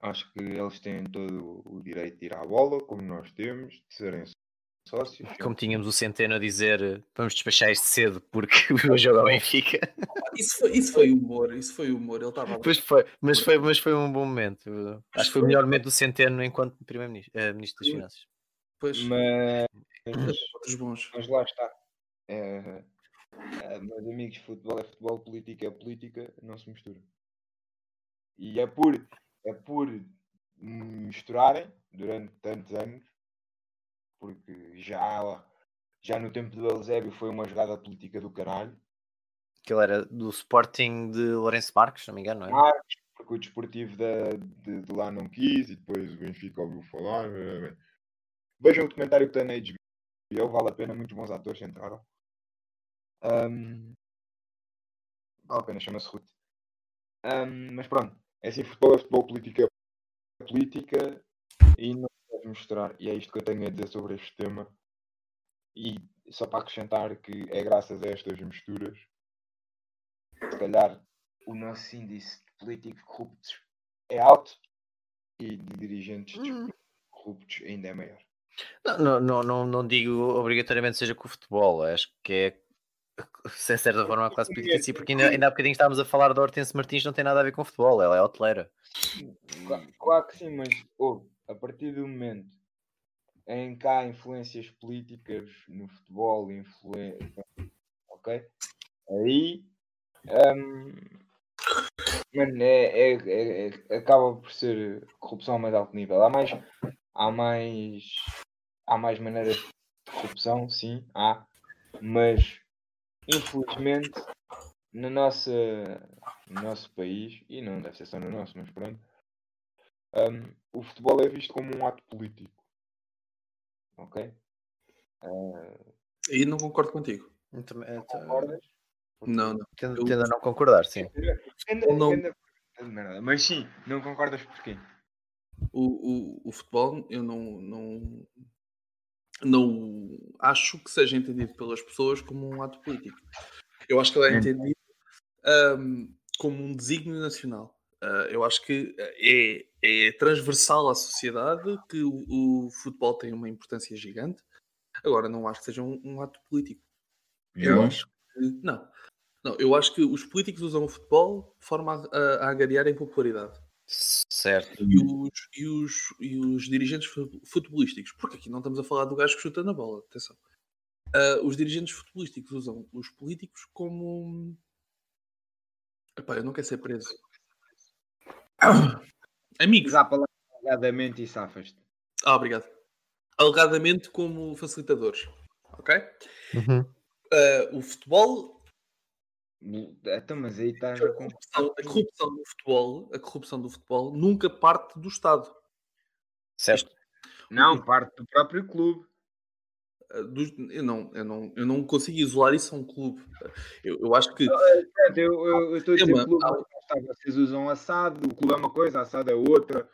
Acho 0.00 0.32
que 0.32 0.40
eles 0.40 0.80
têm 0.80 1.04
todo 1.04 1.62
o 1.64 1.80
direito 1.80 2.18
de 2.18 2.26
ir 2.26 2.34
à 2.34 2.44
bola, 2.44 2.82
como 2.82 3.02
nós 3.02 3.30
temos, 3.32 3.74
de 3.74 3.94
serem 3.94 4.24
sócios. 4.84 5.28
Como 5.40 5.54
tínhamos 5.54 5.86
o 5.86 5.92
Centeno 5.92 6.34
a 6.34 6.38
dizer, 6.38 7.02
vamos 7.16 7.34
despachar 7.34 7.70
isto 7.70 7.84
cedo 7.84 8.20
porque 8.30 8.56
o 8.92 8.98
jogo 8.98 9.20
ao 9.20 9.26
Benfica. 9.26 9.78
Isso, 10.34 10.58
foi, 10.58 10.70
isso 10.72 10.92
foi 10.94 11.10
humor. 11.10 11.54
Isso 11.54 11.74
foi 11.74 11.90
humor. 11.90 12.20
Ele 12.20 12.30
estava 12.30 12.52
lá. 12.52 12.58
Pois 12.58 12.78
foi, 12.78 13.04
mas 13.20 13.38
foi, 13.38 13.58
mas 13.58 13.78
foi 13.78 13.92
um 13.92 14.10
bom 14.10 14.24
momento. 14.24 15.04
Acho 15.14 15.26
que 15.26 15.32
foi 15.34 15.42
o 15.42 15.44
melhor 15.44 15.64
momento 15.64 15.82
do 15.82 15.90
Centeno 15.90 16.42
enquanto 16.42 16.82
Primeiro-Ministro 16.86 17.38
eh, 17.38 17.52
Ministro 17.52 17.84
das. 17.84 17.92
Finanças. 17.92 18.26
Pois, 18.80 19.02
Mas, 19.02 19.68
outros 20.54 20.74
bons. 20.74 21.10
mas 21.14 21.28
lá 21.28 21.42
está. 21.42 21.70
É, 22.28 22.82
é, 23.64 23.78
meus 23.78 24.06
amigos, 24.08 24.38
futebol 24.38 24.78
é 24.80 24.84
futebol, 24.84 25.20
política 25.20 25.66
é 25.66 25.70
política, 25.70 26.34
não 26.42 26.58
se 26.58 26.68
mistura. 26.68 27.00
E 28.38 28.58
é 28.58 28.66
por, 28.66 28.94
é 29.44 29.52
por 29.52 29.88
misturarem 30.56 31.70
durante 31.92 32.32
tantos 32.40 32.74
anos, 32.74 33.02
porque 34.22 34.80
já, 34.80 35.44
já 36.00 36.16
no 36.16 36.30
tempo 36.30 36.54
do 36.54 36.68
Eusébio 36.68 37.10
foi 37.10 37.28
uma 37.28 37.48
jogada 37.48 37.76
política 37.76 38.20
do 38.20 38.30
caralho. 38.30 38.80
Que 39.64 39.72
ele 39.72 39.82
era 39.82 40.04
do 40.04 40.30
Sporting 40.30 41.10
de 41.10 41.32
Lourenço 41.32 41.72
Marques, 41.74 42.04
se 42.04 42.08
não 42.08 42.14
me 42.14 42.20
engano, 42.20 42.40
não 42.40 42.46
é? 42.46 42.50
Marcos, 42.52 42.94
porque 43.16 43.34
o 43.34 43.38
desportivo 43.38 43.96
da, 43.96 44.30
de, 44.30 44.82
de 44.82 44.92
lá 44.92 45.10
não 45.10 45.28
quis 45.28 45.70
e 45.70 45.76
depois 45.76 46.14
o 46.14 46.18
Benfica 46.18 46.62
ouviu 46.62 46.82
falar. 46.82 47.28
Vejam 48.60 48.84
o 48.84 48.88
documentário 48.88 49.26
que 49.26 49.32
tem 49.32 49.44
na 49.44 49.54
HBO, 49.54 50.52
vale 50.52 50.68
a 50.68 50.72
pena, 50.72 50.94
muitos 50.94 51.16
bons 51.16 51.30
atores 51.32 51.60
entraram. 51.60 52.00
Ahm, 53.22 53.92
vale 55.46 55.62
a 55.62 55.64
pena, 55.64 55.80
chama-se 55.80 56.06
Ruth. 56.06 56.30
Ahm, 57.24 57.72
mas 57.72 57.88
pronto, 57.88 58.16
é 58.40 58.50
assim, 58.50 58.62
futebol 58.62 58.94
é 58.94 58.98
futebol, 58.98 59.26
política 59.26 59.64
é 59.64 60.44
política 60.44 61.24
e 61.76 61.94
não 61.94 62.06
deve 62.42 62.48
mostrar. 62.48 62.94
E 62.98 63.08
é 63.08 63.14
isto 63.14 63.32
que 63.32 63.38
eu 63.38 63.44
tenho 63.44 63.66
a 63.66 63.70
dizer 63.70 63.88
sobre 63.88 64.14
este 64.14 64.36
tema. 64.36 64.66
E 65.74 65.96
só 66.30 66.46
para 66.46 66.60
acrescentar 66.60 67.16
que 67.16 67.46
é 67.50 67.62
graças 67.62 68.02
a 68.02 68.08
estas 68.08 68.38
misturas, 68.40 68.98
se 70.38 70.58
calhar 70.58 71.00
o 71.46 71.54
nosso 71.54 71.96
índice 71.96 72.44
de 72.44 72.52
políticos 72.58 73.02
corruptos 73.04 73.60
é 74.10 74.18
alto 74.18 74.56
e 75.38 75.56
de 75.56 75.76
dirigentes 75.76 76.38
Hum. 76.38 76.68
corruptos 77.10 77.62
ainda 77.64 77.88
é 77.88 77.94
maior. 77.94 78.18
Não, 78.84 79.20
não, 79.20 79.42
não, 79.42 79.66
não, 79.66 79.86
digo 79.86 80.12
obrigatoriamente 80.38 80.98
seja 80.98 81.14
com 81.14 81.26
o 81.26 81.30
futebol, 81.30 81.82
acho 81.82 82.12
que 82.22 82.32
é 82.32 82.62
se 83.48 83.74
de 83.74 83.80
certa 83.80 84.06
forma 84.06 84.26
a 84.26 84.30
classe 84.30 84.52
política 84.52 84.78
si, 84.78 84.92
porque 84.92 85.12
ainda, 85.12 85.30
ainda 85.30 85.46
há 85.46 85.50
bocadinho 85.50 85.72
estávamos 85.72 85.98
a 85.98 86.04
falar 86.04 86.32
da 86.34 86.42
Hortense 86.42 86.76
Martins, 86.76 87.04
não 87.04 87.12
tem 87.12 87.24
nada 87.24 87.40
a 87.40 87.42
ver 87.42 87.52
com 87.52 87.64
futebol, 87.64 88.02
ela 88.02 88.16
é 88.16 88.22
hoteleira. 88.22 88.70
Cla- 89.66 89.86
Claro 89.98 90.26
que 90.26 90.36
sim, 90.36 90.50
mas 90.50 90.68
ouve, 90.98 91.31
a 91.52 91.54
partir 91.54 91.92
do 91.92 92.06
momento 92.06 92.50
em 93.46 93.76
que 93.76 93.86
há 93.86 94.06
influências 94.06 94.70
políticas 94.70 95.50
no 95.68 95.88
futebol, 95.88 96.48
ok? 98.08 98.46
Aí 99.08 99.64
hum, 100.28 100.94
mano, 102.34 102.62
é, 102.62 103.12
é- 103.12 103.14
é- 103.14 103.68
é- 103.90 103.96
acaba 103.96 104.36
por 104.36 104.50
ser 104.52 105.06
corrupção 105.20 105.56
a 105.56 105.58
mais 105.58 105.74
alto 105.74 105.94
nível. 105.94 106.22
Há 106.22 106.30
mais, 106.30 106.50
há 107.14 107.30
mais, 107.30 108.04
há 108.86 108.96
mais 108.98 109.18
maneiras 109.18 109.56
de 109.56 109.70
corrupção, 110.12 110.68
sim, 110.68 111.04
há, 111.14 111.44
mas 112.00 112.60
infelizmente 113.28 114.10
na 114.92 115.08
nossa, 115.08 115.50
no 116.46 116.62
nosso 116.62 116.92
país, 116.94 117.42
e 117.48 117.62
não 117.62 117.80
deve 117.80 117.96
ser 117.96 118.06
só 118.06 118.18
no 118.18 118.30
nosso, 118.30 118.56
mas 118.56 118.70
pronto, 118.70 119.00
hum, 120.14 120.54
o 120.72 120.82
futebol 120.82 121.20
é 121.20 121.28
visto 121.28 121.52
como 121.52 121.76
um 121.76 121.86
ato 121.86 122.02
político. 122.04 122.50
Ok? 123.96 124.32
Ah, 125.22 125.74
Aí 126.30 126.44
não 126.44 126.56
concordo 126.58 126.92
contigo. 126.92 127.30
Então, 127.52 127.82
então, 127.82 128.04
concordas? 128.06 128.60
Não, 129.26 129.54
não. 129.54 129.66
tendo, 129.76 129.96
eu- 130.00 130.04
tendo 130.04 130.24
a 130.24 130.28
não 130.28 130.40
concordar, 130.40 130.84
sim. 130.86 131.08
Ou 131.86 131.96
não- 131.96 132.10
merda, 132.82 133.20
Mas 133.20 133.42
sim, 133.42 133.68
não 133.86 134.00
concordas 134.00 134.42
porquê? 134.42 134.76
O, 135.72 136.40
o, 136.44 136.48
o 136.48 136.52
futebol, 136.52 137.06
eu 137.10 137.22
não, 137.22 137.60
não, 137.60 138.26
não 139.42 140.18
acho 140.40 140.78
que 140.82 140.90
seja 140.90 141.16
entendido 141.16 141.54
pelas 141.54 141.80
pessoas 141.82 142.20
como 142.20 142.48
um 142.48 142.62
ato 142.62 142.78
político. 142.80 143.16
Eu 143.88 144.00
acho 144.00 144.12
que 144.12 144.18
ele 144.18 144.28
é 144.28 144.32
Hum. 144.32 144.38
entendido 144.38 144.76
ahm, 145.44 146.08
como 146.38 146.64
um 146.64 146.74
desígnio 146.74 147.20
nacional. 147.20 147.78
Ah, 148.00 148.26
eu 148.30 148.42
acho 148.44 148.64
que 148.64 148.94
é, 148.98 149.66
é 149.82 150.12
transversal 150.12 150.88
à 150.88 150.94
sociedade 150.94 151.76
que 151.88 152.02
o, 152.02 152.24
o 152.28 152.70
futebol 152.70 153.14
tem 153.14 153.32
uma 153.32 153.48
importância 153.48 153.96
gigante. 153.96 154.42
Agora, 155.04 155.28
não 155.28 155.48
acho 155.48 155.60
que 155.60 155.66
seja 155.66 155.82
um, 155.82 156.00
um 156.04 156.20
ato 156.20 156.38
político. 156.48 156.82
Eu 157.54 157.76
Não? 157.76 157.84
acho 157.84 158.06
que 158.06 158.40
não. 158.62 158.88
Não, 159.44 159.56
eu 159.56 159.74
acho 159.74 159.92
que 159.92 160.04
os 160.04 160.24
políticos 160.24 160.62
usam 160.62 160.84
o 160.84 160.88
futebol 160.88 161.56
de 161.60 161.66
forma 161.66 161.94
a, 162.12 162.16
a, 162.16 162.46
a 162.46 162.50
angariar 162.50 162.86
em 162.86 162.94
popularidade. 162.94 163.58
Certo. 163.86 164.84
E 164.84 164.96
os, 165.02 165.48
e, 165.56 165.66
os, 165.66 165.92
e 166.20 166.36
os 166.38 166.64
dirigentes 166.64 167.08
fu- 167.08 167.40
futebolísticos, 167.44 168.12
porque 168.12 168.36
aqui 168.36 168.48
não 168.48 168.60
estamos 168.60 168.78
a 168.78 168.84
falar 168.84 169.04
do 169.06 169.16
gajo 169.16 169.34
que 169.34 169.42
chuta 169.42 169.64
na 169.64 169.72
bola, 169.74 169.98
atenção. 170.08 170.36
Ah, 171.14 171.40
os 171.42 171.56
dirigentes 171.56 171.92
futebolísticos 171.94 172.52
usam 172.52 172.88
os 172.92 173.08
políticos 173.10 173.66
como. 173.72 174.56
Epá, 176.16 176.36
eu 176.36 176.44
não 176.44 176.52
quero 176.52 176.66
ser 176.66 176.78
preso. 176.78 177.08
Amigos. 179.62 179.90
Usar 179.92 180.00
a 180.00 180.04
palavra 180.04 180.28
alegadamente 180.60 181.22
e 181.22 181.26
safas-te. 181.26 181.76
Ah, 182.24 182.34
obrigado. 182.36 182.68
Alegadamente 183.38 184.10
como 184.10 184.54
facilitadores. 184.56 185.28
Ok? 185.78 185.94
Uhum. 186.54 186.84
Ah, 187.32 187.68
o 187.72 187.80
futebol 187.80 188.60
Então, 189.62 190.36
mas 190.36 190.58
aí 190.58 190.70
estás 190.70 191.00
a 191.00 191.12
corrupção, 191.12 191.74
a 191.78 191.82
corrupção 191.84 192.34
do 192.34 192.42
futebol, 192.46 193.10
a 193.14 193.18
corrupção 193.18 193.60
do 193.60 193.70
futebol 193.70 194.12
nunca 194.12 194.50
parte 194.50 194.98
do 194.98 195.08
Estado. 195.08 195.54
Certo. 196.56 196.90
Não, 197.50 197.80
parte 197.80 198.16
do 198.16 198.26
próprio 198.26 198.66
clube. 198.66 199.06
Uh, 200.12 200.24
dos- 200.24 200.52
eu, 200.70 200.82
não, 200.82 201.10
eu, 201.14 201.24
não, 201.24 201.52
eu 201.56 201.64
não 201.64 201.84
consigo 201.84 202.18
isolar 202.18 202.52
isso 202.54 202.74
a 202.74 202.78
um 202.78 202.84
clube. 202.84 203.24
Eu, 203.84 203.98
eu 204.00 204.14
acho 204.14 204.34
que 204.34 204.46
Portanto, 204.46 205.18
Eu 205.18 205.32
eu- 205.32 205.70
eu 205.70 205.76
estou 205.76 205.94
a 205.94 205.96
dizer 205.96 206.24
clube, 206.24 206.44
há- 206.92 207.14
vocês 207.14 207.36
usam 207.36 207.68
assado, 207.68 208.26
o 208.26 208.34
clube 208.34 208.54
é 208.54 208.56
uma 208.56 208.70
coisa, 208.70 209.00
assado 209.00 209.30
é 209.30 209.34
outra. 209.34 209.88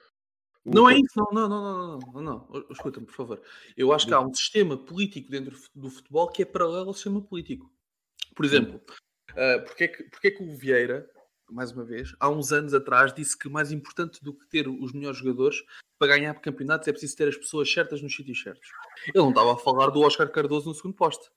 O 0.65 0.75
não 0.75 0.89
é 0.89 0.95
isso, 0.99 1.15
não, 1.17 1.29
não, 1.33 1.49
não, 1.49 1.63
não, 1.63 1.99
não, 1.99 2.13
não, 2.13 2.23
não. 2.23 2.67
Escuta-me, 2.71 3.07
por 3.07 3.15
favor. 3.15 3.43
Eu 3.77 3.93
acho 3.93 4.07
que 4.07 4.15
há 4.15 4.21
um 4.21 4.35
sistema 4.35 4.77
político 4.77 5.31
dentro 5.31 5.57
do 5.75 5.91
futebol 5.91 6.29
que 6.29 6.43
é 6.43 6.45
paralelo 6.45 6.89
ao 6.89 6.95
sistema 6.95 7.23
político. 7.23 7.73
Por 8.35 8.45
exemplo, 8.45 8.81
uh, 9.31 9.65
porque, 9.65 9.85
é 9.85 9.89
que, 9.89 10.03
porque 10.05 10.29
é 10.29 10.31
que 10.31 10.43
o 10.43 10.55
Vieira 10.55 11.09
mais 11.51 11.73
uma 11.73 11.85
vez, 11.85 12.15
há 12.21 12.29
uns 12.29 12.53
anos 12.53 12.75
atrás 12.75 13.13
disse 13.13 13.37
que 13.37 13.49
mais 13.49 13.73
importante 13.73 14.23
do 14.23 14.35
que 14.35 14.47
ter 14.49 14.69
os 14.69 14.93
melhores 14.93 15.19
jogadores 15.19 15.63
para 15.99 16.17
ganhar 16.17 16.35
campeonatos 16.35 16.87
é 16.87 16.93
preciso 16.93 17.17
ter 17.17 17.29
as 17.29 17.37
pessoas 17.37 17.73
certas 17.73 18.03
nos 18.03 18.15
sítios 18.15 18.41
certos. 18.43 18.69
Ele 19.07 19.19
não 19.19 19.31
estava 19.31 19.55
a 19.55 19.57
falar 19.57 19.89
do 19.91 20.01
Oscar 20.01 20.31
Cardoso 20.31 20.69
no 20.69 20.75
segundo 20.75 20.95
poste. 20.95 21.29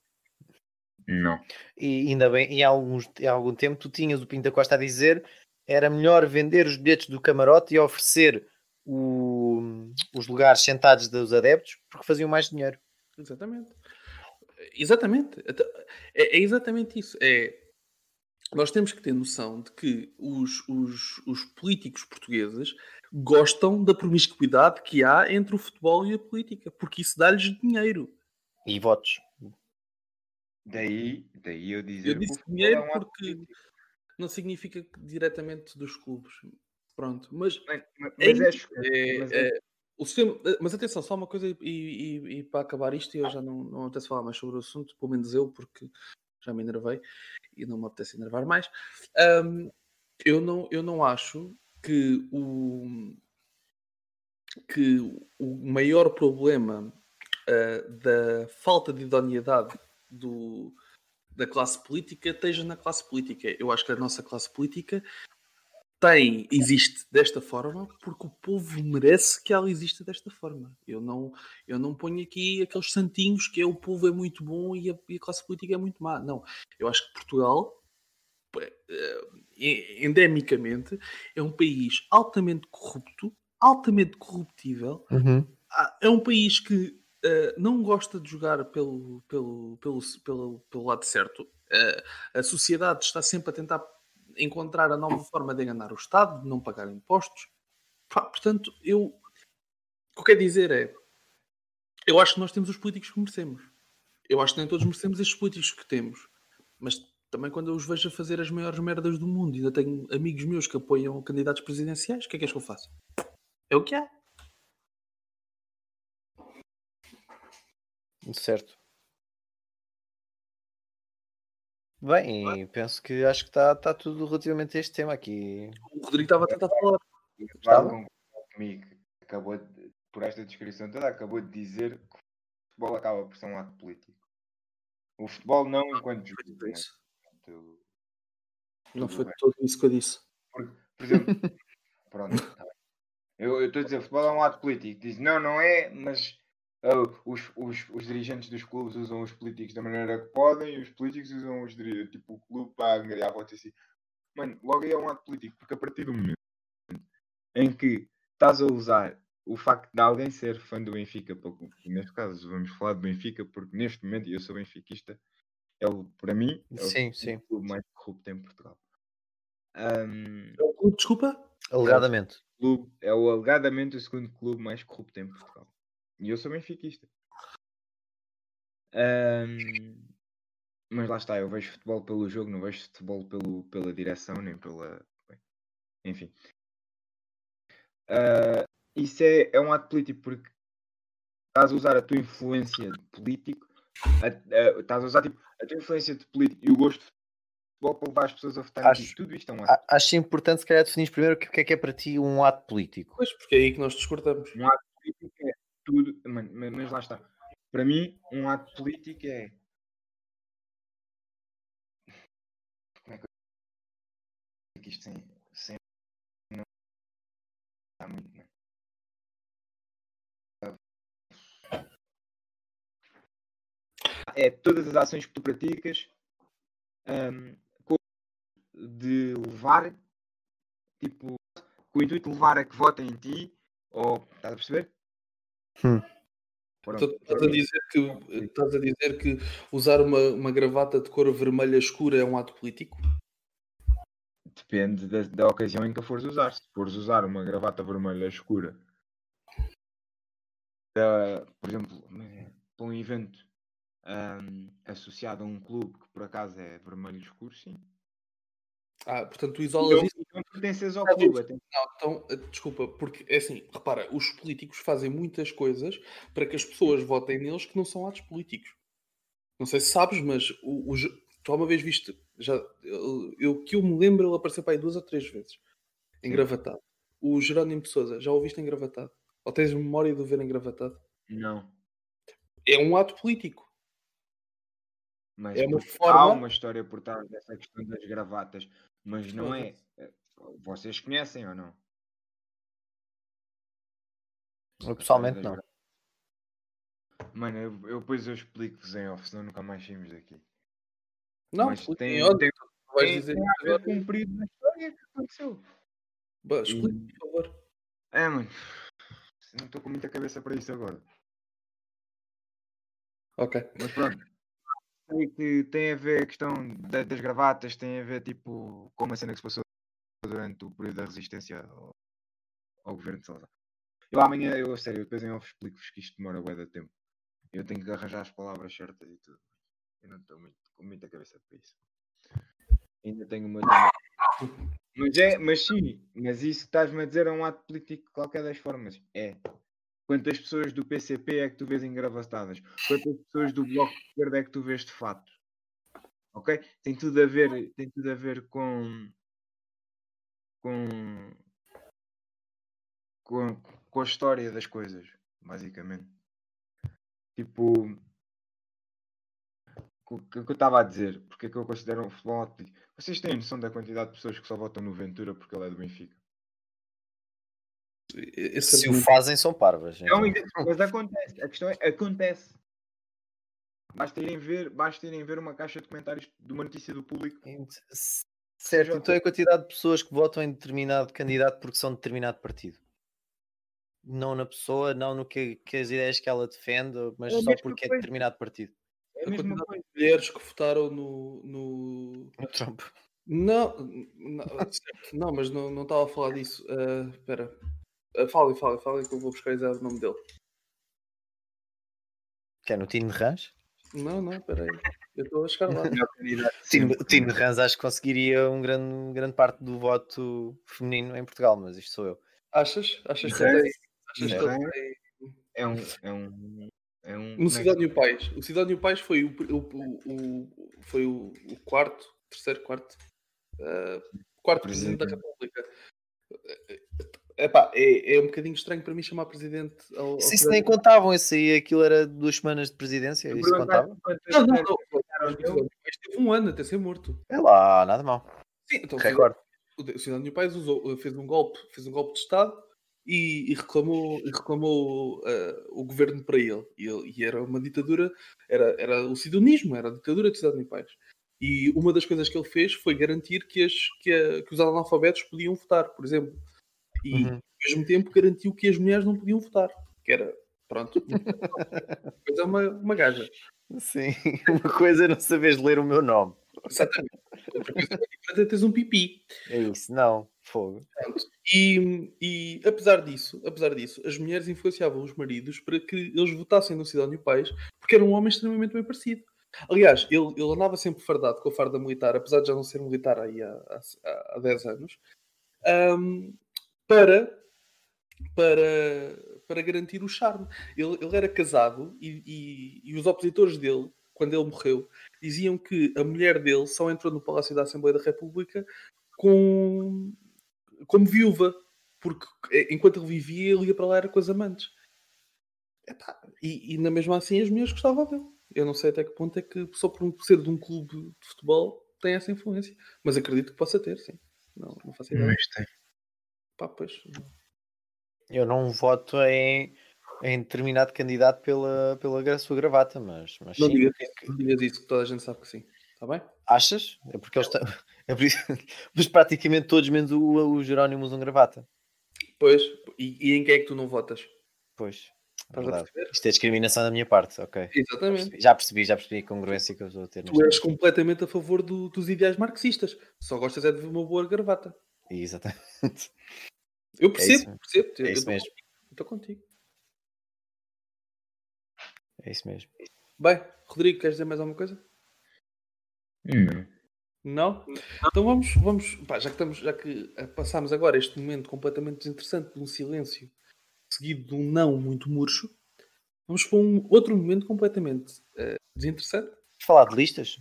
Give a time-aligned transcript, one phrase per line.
[1.07, 1.39] Não.
[1.75, 5.25] E ainda bem, em, alguns, em algum tempo tu tinhas o Pinta Costa a dizer
[5.71, 8.47] era melhor vender os bilhetes do camarote e oferecer
[8.85, 12.79] o- os lugares sentados dos adeptos porque faziam mais dinheiro.
[13.17, 13.69] Exatamente.
[14.75, 15.41] Exatamente.
[15.47, 15.65] Então,
[16.13, 17.17] É, é exatamente isso.
[17.21, 17.57] É,
[18.53, 22.75] nós temos que ter noção de que os, os, os políticos portugueses
[23.13, 28.13] gostam da promiscuidade que há entre o futebol e a política, porque isso dá-lhes dinheiro.
[28.67, 29.19] E votos.
[30.65, 33.53] Daí, daí eu dizer Eu disse dinheiro é ato porque político.
[34.17, 36.33] Não significa que diretamente dos clubes.
[36.95, 38.49] Pronto, mas Mas, mas- É mas é,
[39.15, 39.59] é- mas é- é-
[39.97, 43.29] o sistema, eh, mas atenção, só uma coisa e, e- e para acabar isto, eu
[43.29, 45.89] já não, não apetece falar mais sobre o assunto, pelo menos eu, porque
[46.43, 46.99] já me enervei
[47.55, 48.69] e não me apetece enervar mais.
[49.17, 49.69] Ahm,
[50.25, 53.13] eu, não, eu não acho que o,
[54.67, 54.99] que
[55.39, 56.91] o maior problema
[57.47, 59.77] ah, da falta de idoneidade
[60.09, 60.73] do,
[61.35, 63.55] da classe política esteja na classe política.
[63.59, 65.03] Eu acho que a nossa classe política
[65.99, 70.75] tem, existe desta forma porque o povo merece que ela exista desta forma.
[70.87, 71.31] Eu não,
[71.67, 74.97] eu não ponho aqui aqueles santinhos que é o povo é muito bom e a,
[75.07, 76.19] e a classe política é muito má.
[76.19, 76.43] Não.
[76.79, 77.83] Eu acho que Portugal,
[78.59, 78.73] eh,
[79.59, 80.99] eh, endemicamente,
[81.35, 85.05] é um país altamente corrupto, altamente corruptível,
[85.69, 90.85] ah, é um país que eh, não gosta de jogar pelo, pelo, pelo, pelo, pelo
[90.85, 91.47] lado certo.
[91.71, 93.83] Eh, a sociedade está sempre a tentar
[94.37, 97.49] encontrar a nova forma de enganar o Estado, de não pagar impostos.
[98.09, 99.03] Pá, portanto, eu.
[99.03, 100.93] O que eu quero dizer é.
[102.07, 103.61] Eu acho que nós temos os políticos que merecemos.
[104.27, 106.27] Eu acho que nem todos merecemos estes políticos que temos.
[106.79, 106.95] Mas
[107.29, 110.43] também quando eu os vejo a fazer as maiores merdas do mundo, ainda tenho amigos
[110.45, 112.89] meus que apoiam candidatos presidenciais, o que é que és que eu faço?
[113.69, 114.07] É o que é.
[118.33, 118.77] Certo.
[122.01, 125.69] Bem, e penso que acho que está tá tudo relativamente a este tema aqui.
[125.93, 126.97] O Rodrigo estava a tentar falar.
[127.37, 128.05] Estava?
[128.53, 128.85] Comigo,
[129.21, 132.19] acabou de, por esta descrição toda, acabou de dizer que o
[132.69, 134.19] futebol acaba por ser um ato político.
[135.19, 136.41] O futebol não enquanto jogo.
[136.47, 136.73] Né?
[137.43, 137.79] Portanto,
[138.95, 139.33] Não foi bem.
[139.37, 140.19] tudo isso que eu disse.
[140.51, 141.25] Por, por exemplo,
[142.09, 142.65] pronto, tá
[143.37, 144.99] eu estou a dizer, o futebol é um ato político.
[144.99, 146.40] Diz, não, não é, mas
[146.83, 150.81] ah, os, os, os dirigentes dos clubes usam os políticos da maneira que podem e
[150.81, 153.71] os políticos usam os tipo, o clube para angariar votos assim.
[154.35, 156.37] Mano, logo aí é um ato político, porque a partir do momento
[157.55, 162.13] em que estás a usar o facto de alguém ser fã do Benfica, porque neste
[162.13, 165.19] caso vamos falar do Benfica, porque neste momento, e eu sou benfiquista,
[165.79, 167.47] é o, para mim, é o Sim, segundo sim.
[167.47, 168.77] clube mais corrupto em Portugal.
[169.73, 171.51] Ahm, É o clube, desculpa?
[171.71, 172.37] Alegadamente.
[172.59, 175.67] clube, é o alegadamente o segundo clube mais corrupto em Portugal.
[176.21, 177.07] E eu sou benfiquista.
[178.93, 179.97] Ahm,
[180.91, 184.55] mas lá está, eu vejo futebol pelo jogo, não vejo futebol pelo, pela direção, nem
[184.55, 185.03] pela.
[186.05, 186.31] enfim.
[188.07, 188.63] Ah,
[188.95, 190.47] isso é, é um ato político porque
[191.47, 193.67] estás a usar a tua influência de político,
[194.21, 194.27] a-
[194.77, 197.05] a- estás a usar tipo, a tua influência de político e o gosto de
[197.79, 198.85] futebol para levar as pessoas a votar.
[198.87, 201.51] Acho- Tudo isto é um ato Acho importante, se calhar, definir primeiro o que o
[201.51, 203.15] que é que é para ti um ato político.
[203.15, 204.53] Pois, porque é aí que nós discordamos.
[204.55, 205.60] Um ato político é
[205.91, 207.19] tudo, mano, mas, lá está.
[207.71, 209.51] Para mim, um ato político é.
[213.03, 213.25] Como é que
[214.77, 215.15] eu isto sem.
[215.53, 215.75] sem
[216.51, 216.63] não.
[217.93, 218.49] Está muito, mano.
[224.33, 226.09] É todas as ações que tu praticas
[227.83, 227.95] com-
[228.73, 229.93] de levar,
[230.99, 231.35] tipo,
[231.91, 233.53] com o intuito de levar a que votem em ti,
[233.89, 235.00] ou estás a perceber?
[235.83, 236.01] Hum.
[236.87, 237.99] Então, Estás a dizer que,
[238.43, 239.37] estás a dizer que
[239.71, 242.97] usar uma, uma gravata de cor vermelha escura é um ato político?
[244.55, 246.53] Depende da, da ocasião em que a fores usar.
[246.53, 248.75] Se fores usar uma gravata vermelha escura,
[250.95, 252.01] da- por exemplo,
[252.75, 253.45] para um evento
[254.03, 257.79] ahm, associado a um clube que por acaso é vermelho escuro, sim.
[259.05, 260.15] Ah, portanto, tu isolas não, isso.
[260.53, 261.47] Não pertences ao Ah, clube.
[261.49, 265.99] Não, então, eh, desculpa, porque é assim, repara, os políticos fazem muitas coisas
[266.33, 268.73] para que as pessoas votem neles que não são atos políticos.
[269.59, 270.95] Não sei se sabes, mas o, o,
[271.43, 274.79] tu alguma vez viste, já, eu, eu- que eu me lembro, ele apareceu para aí
[274.79, 275.59] duas ou três vezes,
[276.23, 276.79] engravatado.
[277.21, 279.11] O Jerónimo de Souza, já o viste engravatado?
[279.45, 280.99] Ou tens memória de o ver engravatado?
[281.29, 281.71] Não.
[282.67, 283.69] É um ato político.
[285.37, 288.67] Mas É uma forma- há uma história por trás dessa questão das gravatas.
[289.03, 289.73] Mas não é.
[290.59, 291.73] Vocês conhecem ou não?
[294.83, 295.57] Eu pessoalmente não.
[297.33, 300.41] Mano, eu, eu depois eu explico-vos em off, senão nunca mais saímos daqui.
[301.53, 302.51] Não, Mas tem- em onda, tem-
[302.93, 305.63] vais Tem, dizer tem a ver com o período da história que aconteceu.
[306.63, 307.65] Explica, por favor.
[308.11, 308.49] É, mano.
[309.59, 310.99] Não estou com muita cabeça para isso agora.
[313.37, 313.61] Ok.
[313.79, 314.17] Mas pronto.
[315.09, 316.53] Sei que tem a ver a questão
[316.89, 319.63] da- das gravatas, tem a ver tipo com uma cena que se passou
[320.23, 321.95] durante o período da resistência ao,
[322.85, 323.49] ao governo de Salazar.
[324.11, 326.91] Eu amanhã, eu a sério, depois em off explico-vos que isto demora bué de tempo.
[327.51, 329.39] Eu tenho que arranjar as palavras certas e tudo.
[330.03, 331.75] Eu não estou muito, com muita cabeça para isso.
[333.03, 333.61] Ainda tenho uma.
[334.95, 338.11] Mas é, mas sim, mas isso que estás-me a dizer é um ato político de
[338.11, 339.01] qualquer das formas.
[339.13, 339.37] É.
[340.05, 342.61] Quantas pessoas do PCP é que tu vês engravatadas?
[342.87, 345.31] Quantas pessoas do Bloco de Esquerda é que tu vês de fato?
[346.33, 346.59] Ok?
[346.83, 349.09] Tem tudo a ver, tem tudo a ver com
[353.31, 353.55] com,
[353.89, 355.07] com a história das coisas,
[355.41, 356.05] basicamente.
[357.37, 357.97] Tipo,
[360.09, 362.77] o que eu estava a dizer, porque é que eu considero futebol um político?
[362.97, 365.69] Vocês têm noção da quantidade de pessoas que só votam no Ventura porque ele é
[365.69, 366.13] do Benfica?
[368.13, 370.01] Esse Se o argumento- fazem, são parvas.
[370.01, 370.65] É então.
[370.65, 371.41] mas acontece.
[371.41, 372.59] A questão é, acontece.
[373.95, 377.39] Basta irem ver, basta irem ver uma caixa de comentários de uma notícia do público.
[378.57, 381.95] Certo, então é a quantidade de pessoas que votam em determinado candidato porque são de
[381.95, 382.77] determinado partido.
[384.03, 387.55] Não na pessoa, não no que, que as ideias que ela defende, mas É só
[387.61, 388.01] porque é de coisa.
[388.01, 388.73] determinado partido.
[389.15, 389.83] É a mesma coisa.
[389.95, 391.41] mulheres que votaram no.
[391.43, 392.31] no...
[392.39, 392.81] O Trump.
[393.27, 393.77] Não,
[394.15, 396.65] não, certo, não, mas não não estava a falar disso.
[396.67, 397.55] Ah, Espera.
[398.17, 400.15] Uh, falem, falem, falem que eu vou buscar exato o nome dele.
[402.65, 403.53] Que é no Tino de Rãs?
[403.93, 404.79] Não, não, espera aí.
[405.15, 405.83] Eu estou a chegar lá.
[405.83, 410.57] O Tino, o Tino de Rãs acho que conseguiria um grande, grande parte do voto
[410.65, 412.19] feminino em Portugal, mas isto sou eu.
[412.51, 413.01] Achas?
[413.05, 413.69] Achas que Sim.
[414.11, 414.95] Achas que ele tem?
[415.55, 415.75] É um.
[416.03, 416.69] É um.
[417.03, 418.31] É um No Cidadão Pais.
[418.37, 420.49] O Cidadão Pais foi o, o, o- o-
[420.81, 422.95] foi o, o quarto, terceiro, quarto,
[423.59, 424.01] ah,
[424.43, 425.65] quarto presidente da República.
[427.37, 430.61] Epá, é, é um bocadinho estranho para mim chamar presidente ao, ao Se isso nem
[430.63, 433.87] contavam, esse aí, aquilo era duas semanas de presidência, Eu isso contava?
[433.87, 433.95] Não,
[434.41, 434.77] não, mulheres não.
[434.91, 435.37] votaram O nele.
[435.47, 437.17] Cidadão Pais teve um ano até ser morto.
[437.29, 438.27] É lá, nada mal.
[438.69, 439.35] Sim, então o Recorde.
[439.75, 442.53] Cidadão- o Cidadão do País usou, fez um golpe, fez um golpe de Estado
[443.05, 446.65] e, e reclamou, e reclamou ah, o governo para ele.
[446.77, 448.11] E, ele- e era uma ditadura,
[448.49, 450.87] era, era o cidonismo, era a ditadura de Cidadão do País.
[451.39, 454.59] E uma das coisas que ele fez foi garantir que, as, que, a- que os
[454.59, 456.33] analfabetos podiam votar, por exemplo.
[457.03, 457.33] E Uhum.
[457.35, 459.69] ao mesmo tempo garantiu que as mulheres não podiam votar.
[460.05, 460.33] Que era,
[460.69, 461.03] pronto,
[462.29, 463.27] mas é uma, uma gaja.
[463.79, 464.09] Sim,
[464.49, 466.33] uma coisa é não saberes ler o meu nome.
[466.69, 467.17] Exatamente.
[467.55, 467.93] Outra coisa
[468.41, 469.21] é teres um pipi.
[469.49, 470.85] É isso, não, fogo.
[471.53, 476.75] E, e apesar disso, apesar disso, as mulheres influenciavam os maridos para que eles votassem
[476.77, 479.23] no Cidadão e Pais, porque era um homem extremamente bem parecido.
[479.69, 482.79] Aliás, ele, ele andava sempre fardado com a farda militar, apesar de já não ser
[482.81, 483.51] militar aí há,
[484.05, 484.97] há, há 10 anos,
[485.65, 486.31] ahm,
[486.87, 487.37] para,
[488.35, 490.47] para, para garantir o charme.
[490.77, 494.87] Ele, ele era casado e, e- e os opositores dele, quando ele morreu,
[495.21, 498.65] diziam que a mulher dele só entrou no Palácio da Assembleia da República
[499.17, 500.10] com,
[500.91, 501.55] como viúva,
[502.01, 504.69] porque eh, enquanto ele vivia, ele ia para lá era com as amantes.
[505.87, 508.23] Epá, e, e na mesma assim as mulheres gostavam dele.
[508.53, 510.95] Eu não sei até que ponto é que só por um- ser de um clube
[511.11, 514.19] de futebol tem essa influência, mas acredito que possa ter, sim.
[514.55, 515.27] Não, não faço ideia.
[515.27, 515.65] Mas tem.
[516.57, 516.91] Pá, pois.
[518.29, 519.73] Eu não voto em,
[520.21, 523.73] em determinado candidato pela, pela sua gravata, mas, mas Não sim.
[523.75, 523.93] digas,
[524.27, 525.65] não digas isso, que toda a gente sabe que sim.
[525.93, 526.21] Está bem?
[526.47, 526.99] Achas?
[527.13, 527.61] É porque eles estão.
[528.11, 528.37] É por isso...
[528.93, 531.67] Mas praticamente todos, menos o, o Jerónimo, usam gravata.
[532.37, 532.61] Pois.
[532.97, 534.27] E, e em quem é que tu não votas?
[534.75, 535.09] Pois,
[535.53, 536.03] é?
[536.11, 537.69] Isto é discriminação da minha parte, ok.
[537.73, 538.39] Exatamente.
[538.39, 540.23] Já percebi, já percebi a congruência que eu estou a ter.
[540.23, 542.97] Tu és completamente a favor do- dos ideais marxistas.
[543.21, 544.75] Só gostas é de ver uma boa gravata.
[545.09, 546.11] Exatamente.
[546.99, 547.59] Eu percebo, mesmo.
[547.59, 547.87] percebo.
[547.87, 548.49] É eu isso estou- mesmo.
[548.91, 549.43] Estou contigo.
[552.23, 552.69] É isso mesmo.
[553.19, 554.81] Bem, Rodrigo, queres dizer mais alguma coisa?
[556.23, 556.80] Não.
[557.23, 557.63] Não?
[558.07, 561.99] Então vamos, vamos pá, já que estamos, já que eh, passámos agora este momento completamente
[561.99, 563.29] desinteressante de um silêncio
[563.93, 565.49] seguido de um não muito murcho,
[566.27, 569.27] vamos para um outro momento completamente eh, desinteressante.
[569.27, 570.39] Vamos falar de listas?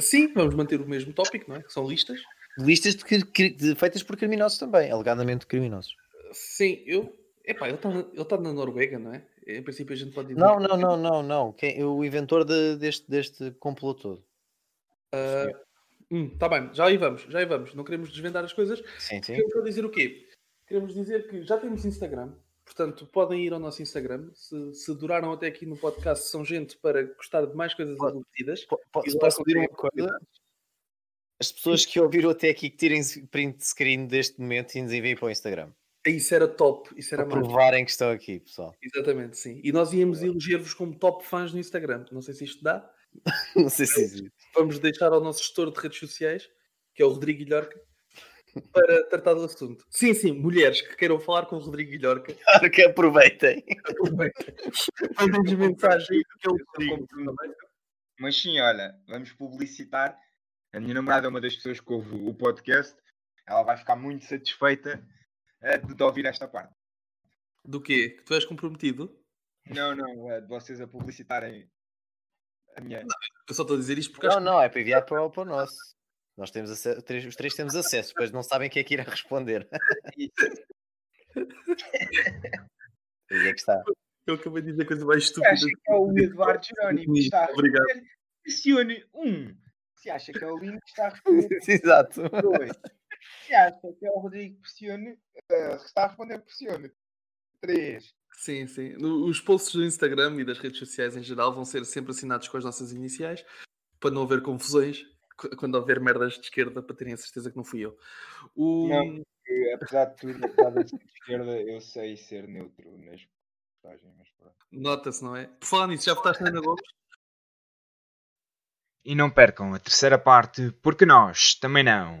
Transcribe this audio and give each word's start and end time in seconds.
Sim, 0.00 0.32
vamos 0.32 0.54
manter 0.54 0.80
o 0.80 0.88
mesmo 0.88 1.12
tópico, 1.12 1.48
não 1.50 1.56
é? 1.56 1.62
Que 1.62 1.72
são 1.72 1.88
listas. 1.88 2.20
Listas 2.58 2.94
de, 2.94 3.50
de- 3.50 3.74
feitas 3.74 4.02
por 4.02 4.16
criminosos 4.16 4.58
também, 4.58 4.90
alegadamente 4.90 5.46
criminosos. 5.46 5.94
Sim, 6.32 6.82
eu. 6.86 7.14
Epá, 7.44 7.66
ele 7.68 7.76
está 7.76 7.90
na, 7.90 8.00
ele 8.00 8.24
tá 8.24 8.36
na 8.38 8.52
Noruega, 8.52 8.98
não 8.98 9.12
é? 9.14 9.24
Em 9.46 9.62
princípio 9.62 9.92
a 9.92 9.96
gente 9.96 10.12
pode 10.12 10.28
dizer. 10.28 10.40
Não, 10.40 10.58
não, 10.58 10.76
não, 10.76 10.96
não, 10.96 11.22
não. 11.22 11.52
Quem, 11.52 11.82
o 11.84 12.04
inventor 12.04 12.44
de- 12.44 12.76
deste, 12.76 13.08
deste 13.08 13.50
complô 13.52 13.94
todo. 13.94 14.24
Ah, 15.12 15.46
Hum, 16.10 16.36
tá 16.38 16.48
bem, 16.48 16.72
já 16.72 16.86
aí 16.86 16.96
vamos, 16.96 17.22
já 17.22 17.38
aí 17.40 17.46
vamos. 17.46 17.74
Não 17.74 17.82
queremos 17.84 18.10
desvendar 18.10 18.44
as 18.44 18.52
coisas. 18.52 18.78
Sim, 18.98 19.22
sim. 19.22 19.34
Queremos 19.34 19.64
dizer 19.64 19.84
o 19.84 19.90
quê? 19.90 20.28
Queremos 20.66 20.94
dizer 20.94 21.28
que 21.28 21.42
já 21.42 21.56
temos 21.58 21.84
Instagram, 21.84 22.32
portanto 22.64 23.06
podem 23.06 23.44
ir 23.44 23.52
ao 23.52 23.58
nosso 23.60 23.82
Instagram. 23.82 24.30
Se, 24.34 24.74
se 24.74 24.94
duraram 24.94 25.32
até 25.32 25.46
aqui 25.48 25.64
no 25.66 25.76
podcast, 25.76 26.28
são 26.28 26.44
gente 26.44 26.76
para 26.78 27.02
gostar 27.14 27.44
de 27.46 27.54
mais 27.56 27.74
coisas 27.74 27.96
Pode- 27.96 28.12
aborrecidas. 28.18 28.64
Po- 28.64 28.80
po- 28.92 29.02
E 29.06 29.10
lá 29.12 29.18
Posso 29.20 29.42
pedir 29.44 29.58
uma 29.58 29.68
coisa? 29.68 30.18
As 31.40 31.52
pessoas 31.52 31.84
que 31.84 32.00
ouviram 32.00 32.30
até 32.30 32.48
aqui 32.48 32.70
que 32.70 32.76
tirem 32.76 33.02
print 33.30 33.64
screen 33.64 34.06
deste 34.06 34.40
momento 34.40 34.74
e 34.74 34.82
nos 34.82 34.92
enviem 34.92 35.14
para 35.16 35.26
o 35.26 35.30
Instagram. 35.30 35.70
Isso 36.06 36.34
era 36.34 36.46
top, 36.48 36.88
isso 36.96 37.12
era 37.14 37.26
Para 37.26 37.40
provarem 37.40 37.84
que 37.84 37.90
estão 37.90 38.10
aqui, 38.10 38.38
pessoal. 38.40 38.72
Exatamente, 38.80 39.36
sim. 39.36 39.60
E 39.62 39.72
nós 39.72 39.92
íamos 39.92 40.22
eleger-vos 40.22 40.72
como 40.72 40.96
top 40.96 41.24
fãs 41.26 41.52
no 41.52 41.58
Instagram. 41.58 42.06
Não 42.12 42.22
sei 42.22 42.32
se 42.32 42.44
isto 42.44 42.62
dá. 42.62 42.88
Não 43.56 43.68
sei 43.68 43.86
se 43.86 44.00
existe. 44.00 44.32
Vamos 44.54 44.78
deixar 44.78 45.12
ao 45.12 45.20
nosso 45.20 45.42
gestor 45.42 45.70
de 45.70 45.80
redes 45.80 45.98
sociais, 45.98 46.48
que 46.94 47.02
é 47.02 47.06
o 47.06 47.10
Rodrigo 47.10 47.38
Guilhorca, 47.38 47.80
para 48.72 49.08
tratar 49.08 49.34
do 49.34 49.44
assunto. 49.44 49.84
Sim, 49.90 50.14
sim, 50.14 50.32
mulheres 50.32 50.80
que 50.80 50.96
queiram 50.96 51.20
falar 51.20 51.46
com 51.46 51.56
o 51.56 51.60
Rodrigo 51.60 51.90
Guilhorca, 51.90 52.34
Claro 52.34 52.70
que 52.70 52.82
aproveitem. 52.82 53.64
mandem-nos 55.18 55.52
mensagem 55.52 56.22
que 56.40 56.48
ele. 56.48 56.64
Mas 58.18 58.40
sim, 58.40 58.58
olha, 58.60 58.94
vamos 59.06 59.32
publicitar. 59.32 60.18
A 60.72 60.80
minha 60.80 60.94
namorada 60.94 61.26
é 61.26 61.30
uma 61.30 61.40
das 61.40 61.54
pessoas 61.56 61.80
que 61.80 61.92
ouve 61.92 62.14
o 62.14 62.34
podcast. 62.34 62.96
Ela 63.46 63.62
vai 63.62 63.76
ficar 63.76 63.96
muito 63.96 64.24
satisfeita 64.24 65.06
eh, 65.60 65.78
de, 65.78 66.02
ouvir 66.02 66.24
esta 66.26 66.48
parte. 66.48 66.74
Do 67.64 67.80
quê? 67.80 68.10
Que 68.10 68.24
tu 68.24 68.34
és 68.34 68.44
comprometido? 68.44 69.14
Não, 69.66 69.94
não, 69.94 70.30
eh, 70.30 70.40
de 70.40 70.48
vocês 70.48 70.80
a 70.80 70.86
publicitarem 70.86 71.70
a 72.76 72.80
minha. 72.80 73.00
Eu 73.48 73.54
só 73.54 73.62
estou 73.62 73.76
a 73.76 73.80
dizer 73.80 73.98
isto 73.98 74.12
porque 74.12 74.26
Não, 74.26 74.36
acho 74.36 74.44
não, 74.44 74.60
é 74.62 74.68
para 74.68 74.80
enviar 74.80 75.04
para, 75.04 75.22
o- 75.22 75.30
para 75.30 75.42
o 75.42 75.44
nosso. 75.46 75.76
Nós 76.36 76.50
temos 76.50 76.70
acesso, 76.70 77.00
três- 77.02 77.24
os 77.24 77.34
três 77.34 77.54
temos 77.54 77.74
acesso, 77.74 78.10
depois 78.10 78.30
não 78.30 78.42
sabem 78.42 78.68
quem 78.68 78.80
é 78.80 78.84
que 78.84 78.94
irá 78.94 79.04
responder. 79.04 79.66
Aí 83.30 83.48
é 83.48 83.52
que 83.52 83.58
está. 83.60 83.82
que 83.84 84.30
eu 84.30 84.34
acabei 84.34 84.62
de 84.62 84.70
dizer 84.70 84.82
a 84.82 84.86
coisa 84.86 85.04
mais 85.04 85.24
Se 85.24 85.28
estúpida. 85.30 85.52
acha 85.52 85.66
que 85.66 85.90
é 85.90 85.94
o 85.94 86.18
Eduardo 86.18 86.66
Jerónimo 86.66 87.12
que 87.14 87.20
está 87.20 87.44
a 87.46 87.50
Obrigado. 87.52 87.82
responder, 87.86 88.10
pressione 88.42 89.04
um. 89.14 89.56
Se 89.96 90.10
acha 90.10 90.32
que 90.32 90.44
é 90.44 90.46
o 90.46 90.58
Lino 90.58 90.78
que 90.80 90.88
está 90.90 91.06
a 91.06 91.10
responder, 91.50 91.58
Exato. 91.68 92.28
dois. 92.28 92.70
Se 93.46 93.54
acha 93.54 93.80
que 93.98 94.06
é 94.06 94.10
o 94.10 94.18
Rodrigo, 94.18 94.60
pressione. 94.60 95.16
que 95.48 95.54
está 95.84 96.04
a 96.04 96.06
responder, 96.08 96.38
pressione. 96.40 96.90
Três. 97.60 98.14
Sim, 98.36 98.66
sim. 98.66 98.94
Os 99.02 99.40
posts 99.40 99.74
do 99.74 99.84
Instagram 99.84 100.38
e 100.40 100.44
das 100.44 100.58
redes 100.58 100.78
sociais 100.78 101.16
em 101.16 101.22
geral 101.22 101.54
vão 101.54 101.64
ser 101.64 101.84
sempre 101.86 102.10
assinados 102.12 102.46
com 102.46 102.58
as 102.58 102.64
nossas 102.64 102.92
iniciais 102.92 103.44
para 103.98 104.10
não 104.10 104.22
haver 104.22 104.42
confusões 104.42 105.04
qu- 105.38 105.56
quando 105.56 105.74
houver 105.74 105.98
merdas 105.98 106.34
de 106.34 106.40
esquerda 106.40 106.82
para 106.82 106.94
terem 106.94 107.14
a 107.14 107.16
certeza 107.16 107.50
que 107.50 107.56
não 107.56 107.64
fui 107.64 107.80
eu. 107.80 107.98
O... 108.54 108.88
Não. 108.88 109.22
Apesar 109.74 110.04
de 110.06 110.16
tudo, 110.16 110.44
apesar 110.44 110.70
de 110.70 110.90
ser 110.90 110.98
de 110.98 111.04
esquerda, 111.06 111.62
eu 111.62 111.80
sei 111.80 112.16
ser 112.16 112.46
neutro 112.46 112.98
nas 112.98 113.22
postagens. 113.82 114.14
Mas 114.18 114.28
pronto. 114.38 114.56
Nota-se, 114.70 115.24
não 115.24 115.34
é? 115.34 115.46
Por 115.46 115.66
falar 115.66 115.86
nisso, 115.86 116.04
já 116.04 116.14
votaste 116.14 116.42
na 116.42 116.50
Ana 116.50 116.60
Gomes? 116.60 116.82
E 119.04 119.14
não 119.14 119.30
percam 119.30 119.72
a 119.72 119.78
terceira 119.78 120.18
parte, 120.18 120.72
porque 120.82 121.06
nós 121.06 121.54
também 121.54 121.84
não. 121.84 122.20